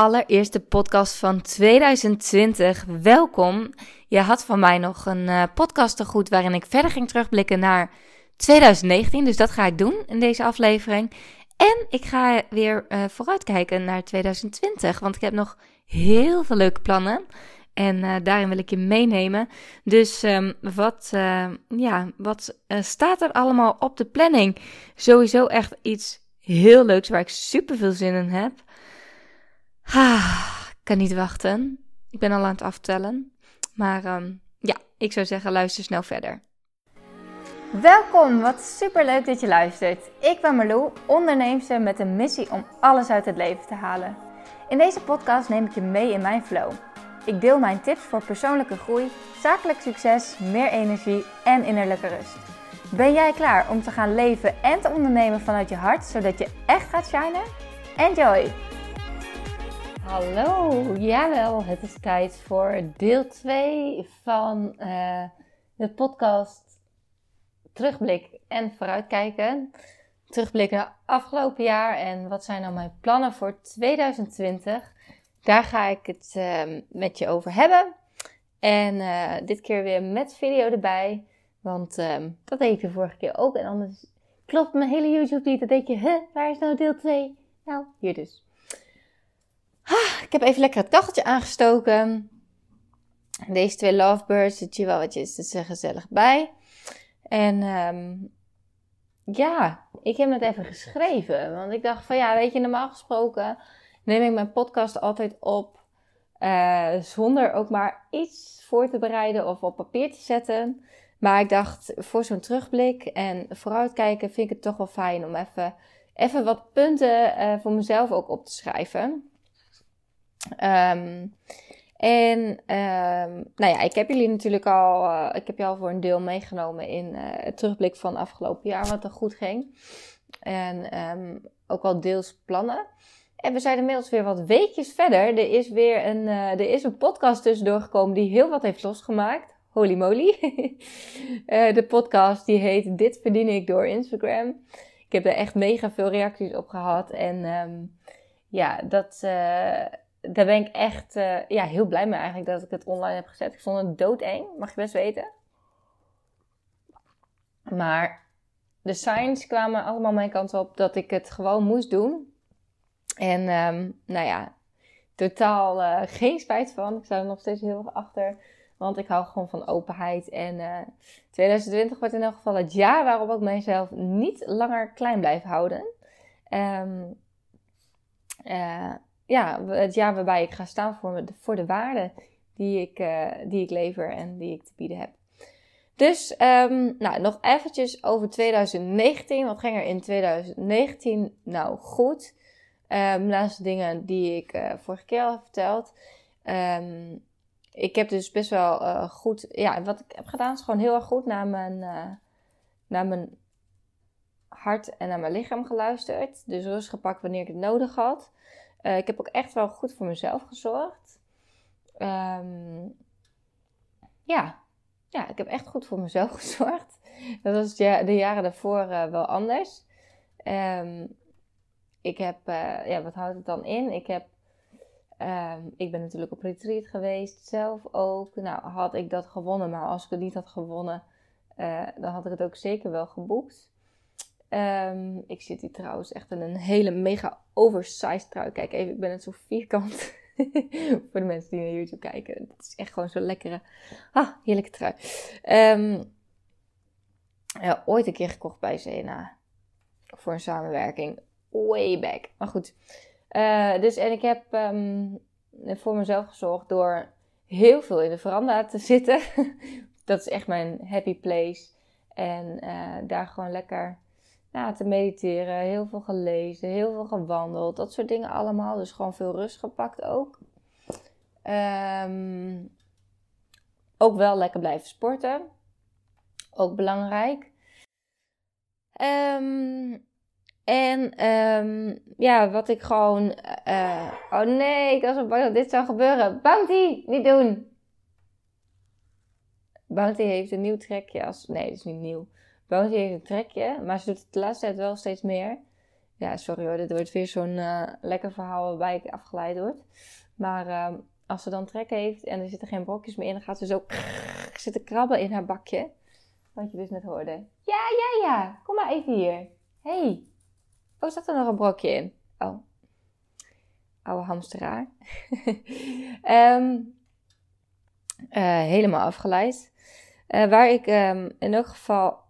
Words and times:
allereerste 0.00 0.60
podcast 0.60 1.16
van 1.16 1.40
2020. 1.40 2.84
Welkom. 3.02 3.74
Je 4.08 4.18
had 4.18 4.44
van 4.44 4.58
mij 4.58 4.78
nog 4.78 5.06
een 5.06 5.26
uh, 5.26 5.42
podcast 5.54 5.96
te 5.96 6.04
goed 6.04 6.28
waarin 6.28 6.54
ik 6.54 6.66
verder 6.66 6.90
ging 6.90 7.08
terugblikken 7.08 7.58
naar 7.58 7.90
2019. 8.36 9.24
Dus 9.24 9.36
dat 9.36 9.50
ga 9.50 9.66
ik 9.66 9.78
doen 9.78 10.02
in 10.06 10.20
deze 10.20 10.44
aflevering. 10.44 11.12
En 11.56 11.86
ik 11.88 12.04
ga 12.04 12.42
weer 12.50 12.86
uh, 12.88 13.04
vooruitkijken 13.08 13.84
naar 13.84 14.04
2020. 14.04 14.98
Want 14.98 15.14
ik 15.14 15.20
heb 15.20 15.32
nog 15.32 15.58
heel 15.86 16.44
veel 16.44 16.56
leuke 16.56 16.80
plannen. 16.80 17.24
En 17.74 17.96
uh, 17.96 18.14
daarin 18.22 18.48
wil 18.48 18.58
ik 18.58 18.70
je 18.70 18.76
meenemen. 18.76 19.48
Dus 19.84 20.22
um, 20.22 20.54
wat, 20.60 21.08
ja, 21.68 22.10
wat 22.16 22.54
staat 22.80 23.22
er 23.22 23.32
allemaal 23.32 23.76
op 23.78 23.96
de 23.96 24.04
planning? 24.04 24.56
Sowieso 24.94 25.46
echt 25.46 25.74
iets 25.82 26.20
heel 26.40 26.84
leuks 26.84 27.08
waar 27.08 27.20
ik 27.20 27.28
super 27.28 27.76
veel 27.76 27.92
zin 27.92 28.14
in 28.14 28.28
heb. 28.28 28.52
Ah, 29.94 30.46
kan 30.82 30.98
niet 30.98 31.14
wachten. 31.14 31.84
Ik 32.10 32.18
ben 32.18 32.32
al 32.32 32.44
aan 32.44 32.50
het 32.50 32.62
aftellen. 32.62 33.32
Maar 33.74 34.04
um, 34.04 34.40
ja, 34.58 34.76
ik 34.98 35.12
zou 35.12 35.26
zeggen, 35.26 35.52
luister 35.52 35.84
snel 35.84 36.02
verder. 36.02 36.42
Welkom, 37.70 38.40
wat 38.40 38.60
super 38.60 39.04
leuk 39.04 39.26
dat 39.26 39.40
je 39.40 39.46
luistert. 39.46 39.98
Ik 40.20 40.38
ben 40.40 40.54
Marlou, 40.54 40.90
onderneemster 41.06 41.80
met 41.80 41.98
een 41.98 42.16
missie 42.16 42.50
om 42.50 42.66
alles 42.80 43.08
uit 43.10 43.24
het 43.24 43.36
leven 43.36 43.66
te 43.66 43.74
halen. 43.74 44.16
In 44.68 44.78
deze 44.78 45.00
podcast 45.00 45.48
neem 45.48 45.64
ik 45.64 45.74
je 45.74 45.80
mee 45.80 46.12
in 46.12 46.20
mijn 46.20 46.44
flow. 46.44 46.72
Ik 47.24 47.40
deel 47.40 47.58
mijn 47.58 47.80
tips 47.80 48.00
voor 48.00 48.24
persoonlijke 48.24 48.76
groei, 48.76 49.10
zakelijk 49.42 49.80
succes, 49.80 50.38
meer 50.38 50.68
energie 50.68 51.24
en 51.44 51.64
innerlijke 51.64 52.06
rust. 52.06 52.36
Ben 52.90 53.12
jij 53.12 53.32
klaar 53.32 53.70
om 53.70 53.82
te 53.82 53.90
gaan 53.90 54.14
leven 54.14 54.62
en 54.62 54.80
te 54.80 54.90
ondernemen 54.90 55.40
vanuit 55.40 55.68
je 55.68 55.76
hart, 55.76 56.04
zodat 56.04 56.38
je 56.38 56.48
echt 56.66 56.88
gaat 56.88 57.06
shinen? 57.06 57.44
Enjoy! 57.96 58.69
Hallo, 60.10 60.94
jawel, 60.96 61.64
het 61.64 61.82
is 61.82 62.00
tijd 62.00 62.36
voor 62.36 62.82
deel 62.96 63.28
2 63.28 64.08
van 64.22 64.74
uh, 64.78 65.24
de 65.74 65.88
podcast 65.88 66.62
Terugblik 67.72 68.40
en 68.48 68.72
Vooruitkijken. 68.72 69.70
Terugblik 70.26 70.70
naar 70.70 70.96
afgelopen 71.04 71.64
jaar 71.64 71.96
en 71.96 72.28
wat 72.28 72.44
zijn 72.44 72.62
nou 72.62 72.74
mijn 72.74 72.92
plannen 73.00 73.32
voor 73.32 73.60
2020. 73.62 74.92
Daar 75.42 75.64
ga 75.64 75.86
ik 75.86 76.06
het 76.06 76.34
uh, 76.36 76.62
met 76.88 77.18
je 77.18 77.28
over 77.28 77.54
hebben. 77.54 77.94
En 78.58 78.94
uh, 78.94 79.34
dit 79.44 79.60
keer 79.60 79.82
weer 79.82 80.02
met 80.02 80.34
video 80.34 80.70
erbij. 80.70 81.24
Want 81.60 81.98
um, 81.98 82.38
dat 82.44 82.58
deed 82.58 82.80
de 82.80 82.90
vorige 82.90 83.16
keer 83.16 83.38
ook. 83.38 83.56
En 83.56 83.66
anders 83.66 84.06
klopt 84.46 84.72
mijn 84.72 84.90
hele 84.90 85.10
YouTube 85.10 85.50
niet. 85.50 85.58
Dan 85.58 85.68
denk 85.68 85.86
je, 85.86 85.98
huh, 85.98 86.20
waar 86.34 86.50
is 86.50 86.58
nou 86.58 86.76
deel 86.76 86.96
2? 86.96 87.38
Nou, 87.64 87.84
hier 87.98 88.14
dus. 88.14 88.42
Ah, 89.90 90.22
ik 90.22 90.32
heb 90.32 90.42
even 90.42 90.60
lekker 90.60 90.80
het 90.80 90.90
kacheltje 90.90 91.24
aangestoken. 91.24 92.30
Deze 93.48 93.76
twee 93.76 93.94
lovebirds, 93.94 94.58
de 94.58 94.66
chihuahuatjes, 94.70 95.36
dat 95.36 95.52
er 95.52 95.64
gezellig 95.64 96.06
bij. 96.08 96.50
En 97.22 97.62
um, 97.62 98.32
ja, 99.24 99.84
ik 100.02 100.16
heb 100.16 100.30
het 100.30 100.42
even 100.42 100.64
geschreven. 100.64 101.54
Want 101.54 101.72
ik 101.72 101.82
dacht 101.82 102.04
van 102.04 102.16
ja, 102.16 102.34
weet 102.34 102.52
je, 102.52 102.60
normaal 102.60 102.88
gesproken 102.88 103.58
neem 104.04 104.22
ik 104.22 104.32
mijn 104.32 104.52
podcast 104.52 105.00
altijd 105.00 105.36
op. 105.40 105.78
Uh, 106.38 107.00
zonder 107.00 107.52
ook 107.52 107.70
maar 107.70 108.06
iets 108.10 108.64
voor 108.66 108.90
te 108.90 108.98
bereiden 108.98 109.46
of 109.46 109.62
op 109.62 109.76
papier 109.76 110.12
te 110.12 110.20
zetten. 110.20 110.84
Maar 111.18 111.40
ik 111.40 111.48
dacht, 111.48 111.92
voor 111.96 112.24
zo'n 112.24 112.40
terugblik 112.40 113.04
en 113.04 113.46
vooruitkijken 113.50 114.30
vind 114.30 114.50
ik 114.50 114.52
het 114.52 114.62
toch 114.62 114.76
wel 114.76 114.86
fijn 114.86 115.24
om 115.24 115.34
even, 115.34 115.74
even 116.14 116.44
wat 116.44 116.72
punten 116.72 117.38
uh, 117.38 117.60
voor 117.60 117.72
mezelf 117.72 118.10
ook 118.10 118.28
op 118.28 118.44
te 118.44 118.52
schrijven. 118.52 119.29
Um, 120.48 121.34
en 122.00 122.40
um, 122.48 123.44
nou 123.56 123.72
ja, 123.72 123.80
ik 123.80 123.94
heb 123.94 124.08
jullie 124.08 124.28
natuurlijk 124.28 124.66
al, 124.66 125.04
uh, 125.04 125.30
ik 125.32 125.46
heb 125.46 125.58
je 125.58 125.64
al 125.64 125.76
voor 125.76 125.90
een 125.90 126.00
deel 126.00 126.20
meegenomen 126.20 126.88
in 126.88 127.06
uh, 127.06 127.20
het 127.22 127.56
terugblik 127.56 127.96
van 127.96 128.16
afgelopen 128.16 128.70
jaar, 128.70 128.88
wat 128.88 129.04
er 129.04 129.10
goed 129.10 129.34
ging. 129.34 129.78
En 130.40 130.98
um, 130.98 131.42
ook 131.66 131.82
al 131.82 132.00
deels 132.00 132.40
plannen. 132.44 132.86
En 133.36 133.52
we 133.52 133.60
zijn 133.60 133.78
inmiddels 133.78 134.10
weer 134.10 134.24
wat 134.24 134.40
weekjes 134.40 134.92
verder. 134.92 135.18
Er 135.18 135.50
is 135.50 135.68
weer 135.68 136.06
een, 136.06 136.22
uh, 136.22 136.50
er 136.50 136.70
is 136.70 136.82
een 136.82 136.96
podcast 136.96 137.42
tussendoor 137.42 137.80
gekomen 137.80 138.14
die 138.14 138.30
heel 138.30 138.50
wat 138.50 138.62
heeft 138.62 138.82
losgemaakt. 138.82 139.54
Holy 139.68 139.94
moly. 139.94 140.38
de 141.78 141.84
podcast 141.88 142.46
die 142.46 142.58
heet 142.58 142.98
Dit 142.98 143.18
verdien 143.22 143.48
ik 143.48 143.66
door 143.66 143.86
Instagram. 143.86 144.64
Ik 145.06 145.12
heb 145.12 145.26
er 145.26 145.34
echt 145.34 145.54
mega 145.54 145.90
veel 145.90 146.08
reacties 146.08 146.54
op 146.54 146.68
gehad. 146.68 147.10
En 147.10 147.44
um, 147.44 147.98
ja, 148.48 148.82
dat, 148.82 149.22
daar 150.20 150.46
ben 150.46 150.66
ik 150.66 150.74
echt 150.74 151.16
uh, 151.16 151.46
ja, 151.46 151.64
heel 151.64 151.86
blij 151.86 152.06
mee 152.06 152.18
eigenlijk 152.18 152.50
dat 152.50 152.62
ik 152.62 152.70
het 152.70 152.84
online 152.84 153.14
heb 153.14 153.26
gezet. 153.26 153.54
Ik 153.54 153.60
vond 153.60 153.86
het 153.86 153.98
doodeng, 153.98 154.46
mag 154.58 154.68
je 154.68 154.74
best 154.74 154.92
weten. 154.92 155.30
Maar 157.62 158.26
de 158.82 158.94
signs 158.94 159.46
kwamen 159.46 159.84
allemaal 159.84 160.12
mijn 160.12 160.30
kant 160.30 160.54
op 160.54 160.76
dat 160.76 160.96
ik 160.96 161.10
het 161.10 161.30
gewoon 161.30 161.64
moest 161.64 161.90
doen. 161.90 162.34
En 163.16 163.40
um, 163.40 164.00
nou 164.04 164.26
ja, 164.26 164.54
totaal 165.14 165.80
uh, 165.80 166.00
geen 166.04 166.38
spijt 166.38 166.72
van. 166.72 166.96
Ik 166.96 167.04
sta 167.04 167.18
er 167.18 167.24
nog 167.24 167.40
steeds 167.40 167.60
heel 167.60 167.78
erg 167.78 167.94
achter. 167.94 168.36
Want 168.76 168.96
ik 168.96 169.06
hou 169.06 169.24
gewoon 169.24 169.48
van 169.48 169.66
openheid. 169.66 170.28
En 170.28 170.54
uh, 170.58 170.78
2020 171.30 171.98
wordt 171.98 172.14
in 172.14 172.22
elk 172.22 172.36
geval 172.36 172.54
het 172.54 172.72
jaar 172.72 173.04
waarop 173.04 173.30
ik 173.30 173.40
mezelf 173.40 173.90
niet 173.90 174.42
langer 174.46 174.90
klein 174.92 175.20
blijf 175.20 175.42
houden. 175.42 175.84
Um, 176.50 177.18
ja, 179.30 179.64
het 179.66 179.94
jaar 179.94 180.14
waarbij 180.14 180.42
ik 180.42 180.50
ga 180.50 180.64
staan 180.64 180.94
voor, 180.94 181.24
de, 181.24 181.32
voor 181.38 181.56
de 181.56 181.66
waarden 181.66 182.12
die 182.54 182.80
ik, 182.80 182.98
uh, 182.98 183.30
die 183.44 183.62
ik 183.62 183.70
lever 183.70 184.10
en 184.10 184.38
die 184.38 184.52
ik 184.52 184.64
te 184.64 184.72
bieden 184.76 184.98
heb. 184.98 185.10
Dus 185.96 186.34
um, 186.38 186.94
nou, 186.98 187.20
nog 187.20 187.38
eventjes 187.40 188.04
over 188.04 188.30
2019. 188.30 189.46
Wat 189.46 189.58
ging 189.58 189.76
er 189.76 189.82
in 189.82 190.00
2019 190.00 191.38
nou 191.42 191.78
goed? 191.78 192.34
Um, 192.88 193.26
naast 193.26 193.56
de 193.56 193.62
dingen 193.62 194.06
die 194.06 194.36
ik 194.36 194.54
uh, 194.54 194.72
vorige 194.76 195.04
keer 195.04 195.22
al 195.22 195.40
verteld. 195.42 195.94
Um, 196.44 197.24
ik 197.72 197.94
heb 197.96 198.08
dus 198.08 198.30
best 198.30 198.50
wel 198.50 198.82
uh, 198.82 199.10
goed... 199.10 199.46
Ja, 199.50 199.82
wat 199.82 200.00
ik 200.00 200.16
heb 200.16 200.26
gedaan 200.26 200.54
is 200.54 200.60
gewoon 200.60 200.80
heel 200.80 200.94
erg 200.94 201.04
goed 201.04 201.26
naar 201.26 201.46
mijn, 201.46 201.78
naar 202.86 203.06
mijn 203.06 203.36
hart 204.48 204.96
en 204.96 205.08
naar 205.08 205.20
mijn 205.20 205.32
lichaam 205.32 205.66
geluisterd. 205.66 206.42
Dus 206.46 206.64
rust 206.64 206.88
gepakt 206.88 207.22
wanneer 207.22 207.40
ik 207.40 207.46
het 207.46 207.56
nodig 207.56 207.94
had. 207.94 208.30
Uh, 208.82 208.96
ik 208.96 209.06
heb 209.06 209.20
ook 209.20 209.28
echt 209.28 209.52
wel 209.52 209.68
goed 209.68 209.94
voor 209.94 210.06
mezelf 210.06 210.42
gezorgd. 210.42 211.20
Um, 211.98 212.96
ja. 214.24 214.58
ja, 215.08 215.28
ik 215.28 215.38
heb 215.38 215.46
echt 215.46 215.66
goed 215.66 215.86
voor 215.86 215.98
mezelf 215.98 216.30
gezorgd. 216.40 216.98
Dat 217.42 217.54
was 217.54 217.76
de 217.76 218.14
jaren 218.14 218.42
daarvoor 218.42 218.82
uh, 218.82 219.04
wel 219.04 219.26
anders. 219.26 219.84
Um, 220.44 221.18
ik 222.00 222.18
heb, 222.18 222.48
uh, 222.48 222.86
ja, 222.86 223.02
wat 223.02 223.14
houdt 223.14 223.36
het 223.36 223.46
dan 223.46 223.64
in? 223.64 223.92
Ik 223.92 224.06
heb, 224.06 224.26
um, 225.18 225.74
ik 225.76 225.90
ben 225.90 226.00
natuurlijk 226.00 226.32
op 226.32 226.42
retreat 226.42 226.86
geweest, 226.86 227.46
zelf 227.46 227.94
ook. 227.94 228.34
Nou, 228.34 228.62
had 228.62 228.94
ik 228.94 229.10
dat 229.10 229.26
gewonnen, 229.26 229.70
maar 229.70 229.86
als 229.86 230.04
ik 230.04 230.10
het 230.10 230.20
niet 230.20 230.34
had 230.34 230.48
gewonnen, 230.48 231.02
dan 231.96 232.12
had 232.12 232.24
ik 232.24 232.30
het 232.30 232.42
ook 232.42 232.56
zeker 232.56 232.90
wel 232.90 233.06
geboekt. 233.06 233.69
Um, 234.50 235.24
ik 235.26 235.42
zit 235.42 235.60
hier 235.60 235.70
trouwens 235.70 236.12
echt 236.12 236.30
in 236.30 236.40
een 236.40 236.56
hele 236.56 236.90
mega 236.90 237.38
oversized 237.52 238.30
trui. 238.30 238.50
Kijk 238.50 238.72
even, 238.72 238.92
ik 238.92 239.00
ben 239.00 239.10
het 239.10 239.22
zo 239.22 239.32
vierkant. 239.46 240.14
Voor 241.10 241.20
de 241.20 241.26
mensen 241.26 241.50
die 241.50 241.60
naar 241.60 241.74
YouTube 241.74 242.08
kijken. 242.08 242.34
Het 242.56 242.66
is 242.66 242.74
echt 242.76 242.92
gewoon 242.92 243.08
zo'n 243.08 243.22
lekkere, 243.22 243.60
ah, 244.12 244.28
heerlijke 244.44 244.70
trui. 244.70 244.94
Um, 245.78 246.12
ja, 247.60 247.82
ooit 247.86 248.06
een 248.06 248.12
keer 248.12 248.28
gekocht 248.28 248.60
bij 248.60 248.78
Zena. 248.78 249.36
Voor 250.06 250.32
een 250.32 250.40
samenwerking. 250.40 251.18
Way 251.48 251.98
back. 252.00 252.28
Maar 252.38 252.48
goed. 252.48 252.74
Uh, 253.30 253.80
dus 253.80 253.96
en 253.96 254.12
ik 254.12 254.22
heb 254.22 254.52
um, 254.52 255.18
voor 255.66 255.96
mezelf 255.96 256.26
gezorgd 256.26 256.68
door 256.68 257.12
heel 257.46 257.82
veel 257.82 258.02
in 258.02 258.10
de 258.10 258.18
veranda 258.18 258.64
te 258.64 258.78
zitten. 258.92 259.20
dat 260.04 260.20
is 260.20 260.28
echt 260.28 260.46
mijn 260.46 260.80
happy 260.86 261.20
place. 261.20 261.68
En 262.14 262.64
uh, 262.64 262.96
daar 263.02 263.26
gewoon 263.26 263.50
lekker 263.50 263.98
ja, 264.52 264.72
te 264.72 264.84
mediteren, 264.84 265.54
heel 265.54 265.86
veel 265.86 266.00
gelezen, 266.00 266.68
heel 266.68 266.92
veel 266.92 267.04
gewandeld, 267.04 267.76
dat 267.76 267.92
soort 267.92 268.08
dingen 268.08 268.30
allemaal. 268.30 268.76
Dus 268.76 268.92
gewoon 268.92 269.14
veel 269.14 269.34
rust 269.34 269.58
gepakt 269.58 270.02
ook. 270.02 270.38
Um, 271.44 272.76
ook 273.98 274.16
wel 274.16 274.36
lekker 274.36 274.60
blijven 274.60 274.88
sporten. 274.88 275.42
Ook 276.50 276.76
belangrijk. 276.76 277.50
Um, 279.02 280.08
en 280.64 281.26
um, 281.26 282.02
ja, 282.16 282.50
wat 282.50 282.68
ik 282.68 282.82
gewoon. 282.82 283.38
Uh, 283.68 284.12
oh 284.30 284.40
nee, 284.40 284.96
ik 284.96 285.02
was 285.02 285.16
zo 285.16 285.26
bang 285.26 285.42
dat 285.42 285.54
dit 285.54 285.70
zou 285.70 285.84
gebeuren. 285.84 286.40
Bounty, 286.42 287.02
niet 287.06 287.24
doen. 287.24 287.76
Bounty 289.86 290.22
heeft 290.22 290.52
een 290.52 290.60
nieuw 290.60 290.76
trekje 290.76 291.26
als. 291.26 291.46
Nee, 291.46 291.68
dat 291.68 291.78
is 291.78 291.84
niet 291.84 292.00
nieuw. 292.00 292.28
Bounty 292.70 292.96
heeft 292.96 293.14
een 293.14 293.22
trekje, 293.22 293.80
maar 293.82 293.98
ze 293.98 294.06
doet 294.06 294.18
het 294.18 294.32
de 294.32 294.38
laatste 294.38 294.66
tijd 294.66 294.78
wel 294.78 294.96
steeds 294.96 295.22
meer. 295.22 295.58
Ja, 296.16 296.36
sorry 296.36 296.66
hoor, 296.66 296.76
dit 296.76 296.90
wordt 296.90 297.12
weer 297.12 297.26
zo'n 297.26 297.56
uh, 297.56 297.88
lekker 298.00 298.32
verhaal 298.32 298.68
waarbij 298.68 298.96
ik 298.96 299.12
afgeleid 299.12 299.58
word. 299.58 299.76
Maar 300.34 300.66
uh, 300.66 300.98
als 301.26 301.42
ze 301.42 301.50
dan 301.50 301.64
trek 301.64 301.90
heeft 301.90 302.24
en 302.24 302.40
er 302.40 302.48
zitten 302.48 302.68
geen 302.68 302.84
brokjes 302.84 303.16
meer 303.16 303.26
in, 303.26 303.32
dan 303.32 303.42
gaat 303.42 303.58
ze 303.58 303.66
zo 303.66 303.84
zitten 304.64 304.84
krabben 304.84 305.20
in 305.20 305.32
haar 305.32 305.44
bakje. 305.44 305.90
Wat 306.52 306.70
je 306.70 306.76
dus 306.76 306.90
net 306.90 307.02
hoorde. 307.02 307.30
Ja, 307.60 307.80
ja, 307.98 308.28
ja, 308.28 308.60
kom 308.64 308.74
maar 308.74 308.92
even 308.92 309.14
hier. 309.14 309.46
hey. 309.82 310.22
oh, 311.00 311.10
zat 311.10 311.28
er 311.28 311.34
nog 311.34 311.48
een 311.48 311.56
brokje 311.56 311.90
in? 311.90 312.14
Oh, 312.38 312.56
oude 314.02 314.24
hamsteraar. 314.24 314.90
um, 316.22 316.94
helemaal 318.74 319.06
afgeleid. 319.06 319.72
Uh, 320.28 320.48
waar 320.48 320.70
ik 320.70 320.86
um, 320.86 321.32
in 321.38 321.54
elk 321.54 321.66
geval 321.66 322.28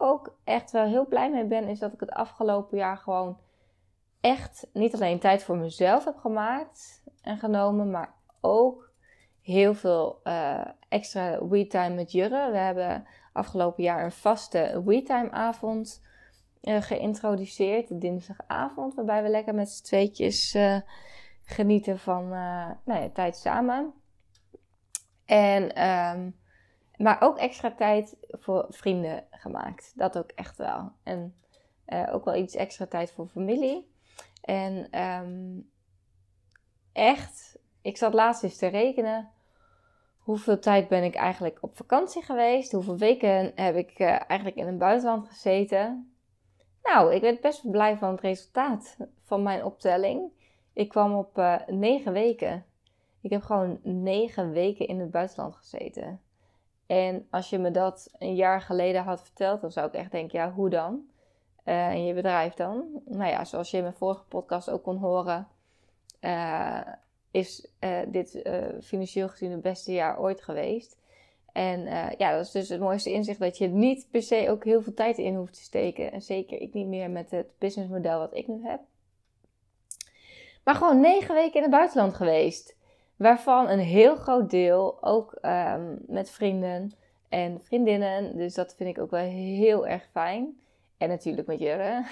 ook 0.00 0.36
echt 0.44 0.70
wel 0.70 0.84
heel 0.84 1.06
blij 1.06 1.30
mee 1.30 1.44
ben, 1.44 1.68
is 1.68 1.78
dat 1.78 1.92
ik 1.92 2.00
het 2.00 2.10
afgelopen 2.10 2.78
jaar 2.78 2.96
gewoon 2.96 3.38
echt 4.20 4.66
niet 4.72 4.94
alleen 4.94 5.18
tijd 5.18 5.42
voor 5.42 5.56
mezelf 5.56 6.04
heb 6.04 6.16
gemaakt 6.16 7.02
en 7.22 7.38
genomen, 7.38 7.90
maar 7.90 8.14
ook 8.40 8.90
heel 9.42 9.74
veel 9.74 10.20
uh, 10.24 10.64
extra 10.88 11.46
WeTime 11.46 11.94
met 11.94 12.12
Jurre. 12.12 12.50
We 12.50 12.58
hebben 12.58 13.06
afgelopen 13.32 13.82
jaar 13.82 14.04
een 14.04 14.12
vaste 14.12 14.82
WeTime 14.84 15.30
avond 15.30 16.02
uh, 16.62 16.82
geïntroduceerd, 16.82 18.00
dinsdagavond, 18.00 18.94
waarbij 18.94 19.22
we 19.22 19.28
lekker 19.28 19.54
met 19.54 19.70
z'n 19.70 19.84
tweetjes 19.84 20.54
uh, 20.54 20.76
genieten 21.42 21.98
van 21.98 22.28
nou 22.84 23.00
ja, 23.00 23.08
tijd 23.12 23.36
samen. 23.36 23.92
En 25.24 25.88
um, 25.88 26.39
maar 27.02 27.20
ook 27.20 27.38
extra 27.38 27.70
tijd 27.70 28.16
voor 28.30 28.66
vrienden 28.68 29.24
gemaakt. 29.30 29.92
Dat 29.94 30.18
ook 30.18 30.30
echt 30.30 30.56
wel. 30.56 30.92
En 31.02 31.34
uh, 31.86 32.14
ook 32.14 32.24
wel 32.24 32.34
iets 32.34 32.54
extra 32.54 32.86
tijd 32.86 33.12
voor 33.12 33.26
familie. 33.26 33.90
En 34.40 35.00
um, 35.00 35.70
echt, 36.92 37.58
ik 37.82 37.96
zat 37.96 38.14
laatst 38.14 38.42
eens 38.42 38.56
te 38.56 38.66
rekenen. 38.66 39.30
Hoeveel 40.18 40.58
tijd 40.58 40.88
ben 40.88 41.04
ik 41.04 41.14
eigenlijk 41.14 41.58
op 41.60 41.76
vakantie 41.76 42.22
geweest? 42.22 42.72
Hoeveel 42.72 42.96
weken 42.96 43.52
heb 43.54 43.76
ik 43.76 43.98
uh, 43.98 44.06
eigenlijk 44.08 44.56
in 44.56 44.66
het 44.66 44.78
buitenland 44.78 45.28
gezeten? 45.28 46.14
Nou, 46.82 47.14
ik 47.14 47.20
werd 47.20 47.40
best 47.40 47.70
blij 47.70 47.96
van 47.96 48.10
het 48.10 48.20
resultaat 48.20 48.96
van 49.24 49.42
mijn 49.42 49.64
optelling. 49.64 50.30
Ik 50.72 50.88
kwam 50.88 51.14
op 51.14 51.38
uh, 51.38 51.56
negen 51.66 52.12
weken. 52.12 52.64
Ik 53.20 53.30
heb 53.30 53.42
gewoon 53.42 53.80
negen 53.82 54.50
weken 54.50 54.86
in 54.86 55.00
het 55.00 55.10
buitenland 55.10 55.54
gezeten. 55.54 56.20
En 56.90 57.26
als 57.30 57.50
je 57.50 57.58
me 57.58 57.70
dat 57.70 58.10
een 58.18 58.34
jaar 58.34 58.60
geleden 58.60 59.02
had 59.02 59.22
verteld, 59.22 59.60
dan 59.60 59.72
zou 59.72 59.86
ik 59.86 59.92
echt 59.92 60.10
denken, 60.10 60.38
ja, 60.38 60.52
hoe 60.52 60.70
dan? 60.70 61.08
Uh, 61.64 61.94
in 61.94 62.04
je 62.04 62.14
bedrijf 62.14 62.54
dan? 62.54 63.02
Nou 63.04 63.30
ja, 63.30 63.44
zoals 63.44 63.70
je 63.70 63.76
in 63.76 63.82
mijn 63.82 63.94
vorige 63.94 64.24
podcast 64.24 64.70
ook 64.70 64.82
kon 64.82 64.96
horen, 64.96 65.48
uh, 66.20 66.80
is 67.30 67.68
uh, 67.80 67.98
dit 68.06 68.42
financieel 68.82 69.28
gezien 69.28 69.50
het 69.50 69.62
beste 69.62 69.92
jaar 69.92 70.20
ooit 70.20 70.42
geweest. 70.42 70.98
En 71.52 71.84
ja, 72.18 72.32
dat 72.32 72.44
is 72.44 72.50
dus 72.50 72.68
het 72.68 72.80
mooiste 72.80 73.12
inzicht 73.12 73.38
dat 73.40 73.58
je 73.58 73.68
niet 73.68 74.06
per 74.10 74.22
se 74.22 74.46
ook 74.50 74.64
heel 74.64 74.82
veel 74.82 74.94
tijd 74.94 75.18
in 75.18 75.34
hoeft 75.34 75.54
te 75.54 75.62
steken. 75.62 76.12
En 76.12 76.22
zeker 76.22 76.60
ik 76.60 76.74
niet 76.74 76.86
meer 76.86 77.10
met 77.10 77.30
het 77.30 77.46
businessmodel 77.58 78.18
wat 78.18 78.36
ik 78.36 78.48
nu 78.48 78.64
heb. 78.64 78.80
Maar 80.64 80.74
gewoon 80.74 81.00
negen 81.00 81.34
weken 81.34 81.54
in 81.54 81.62
het 81.62 81.70
buitenland 81.70 82.14
geweest. 82.14 82.78
Waarvan 83.20 83.68
een 83.68 83.78
heel 83.78 84.16
groot 84.16 84.50
deel 84.50 84.98
ook 85.02 85.38
um, 85.42 85.98
met 86.06 86.30
vrienden 86.30 86.92
en 87.28 87.60
vriendinnen. 87.62 88.36
Dus 88.36 88.54
dat 88.54 88.74
vind 88.76 88.96
ik 88.96 89.02
ook 89.02 89.10
wel 89.10 89.24
heel 89.24 89.86
erg 89.86 90.08
fijn. 90.12 90.60
En 90.98 91.08
natuurlijk 91.08 91.46
met 91.46 91.58
Jurre. 91.58 92.04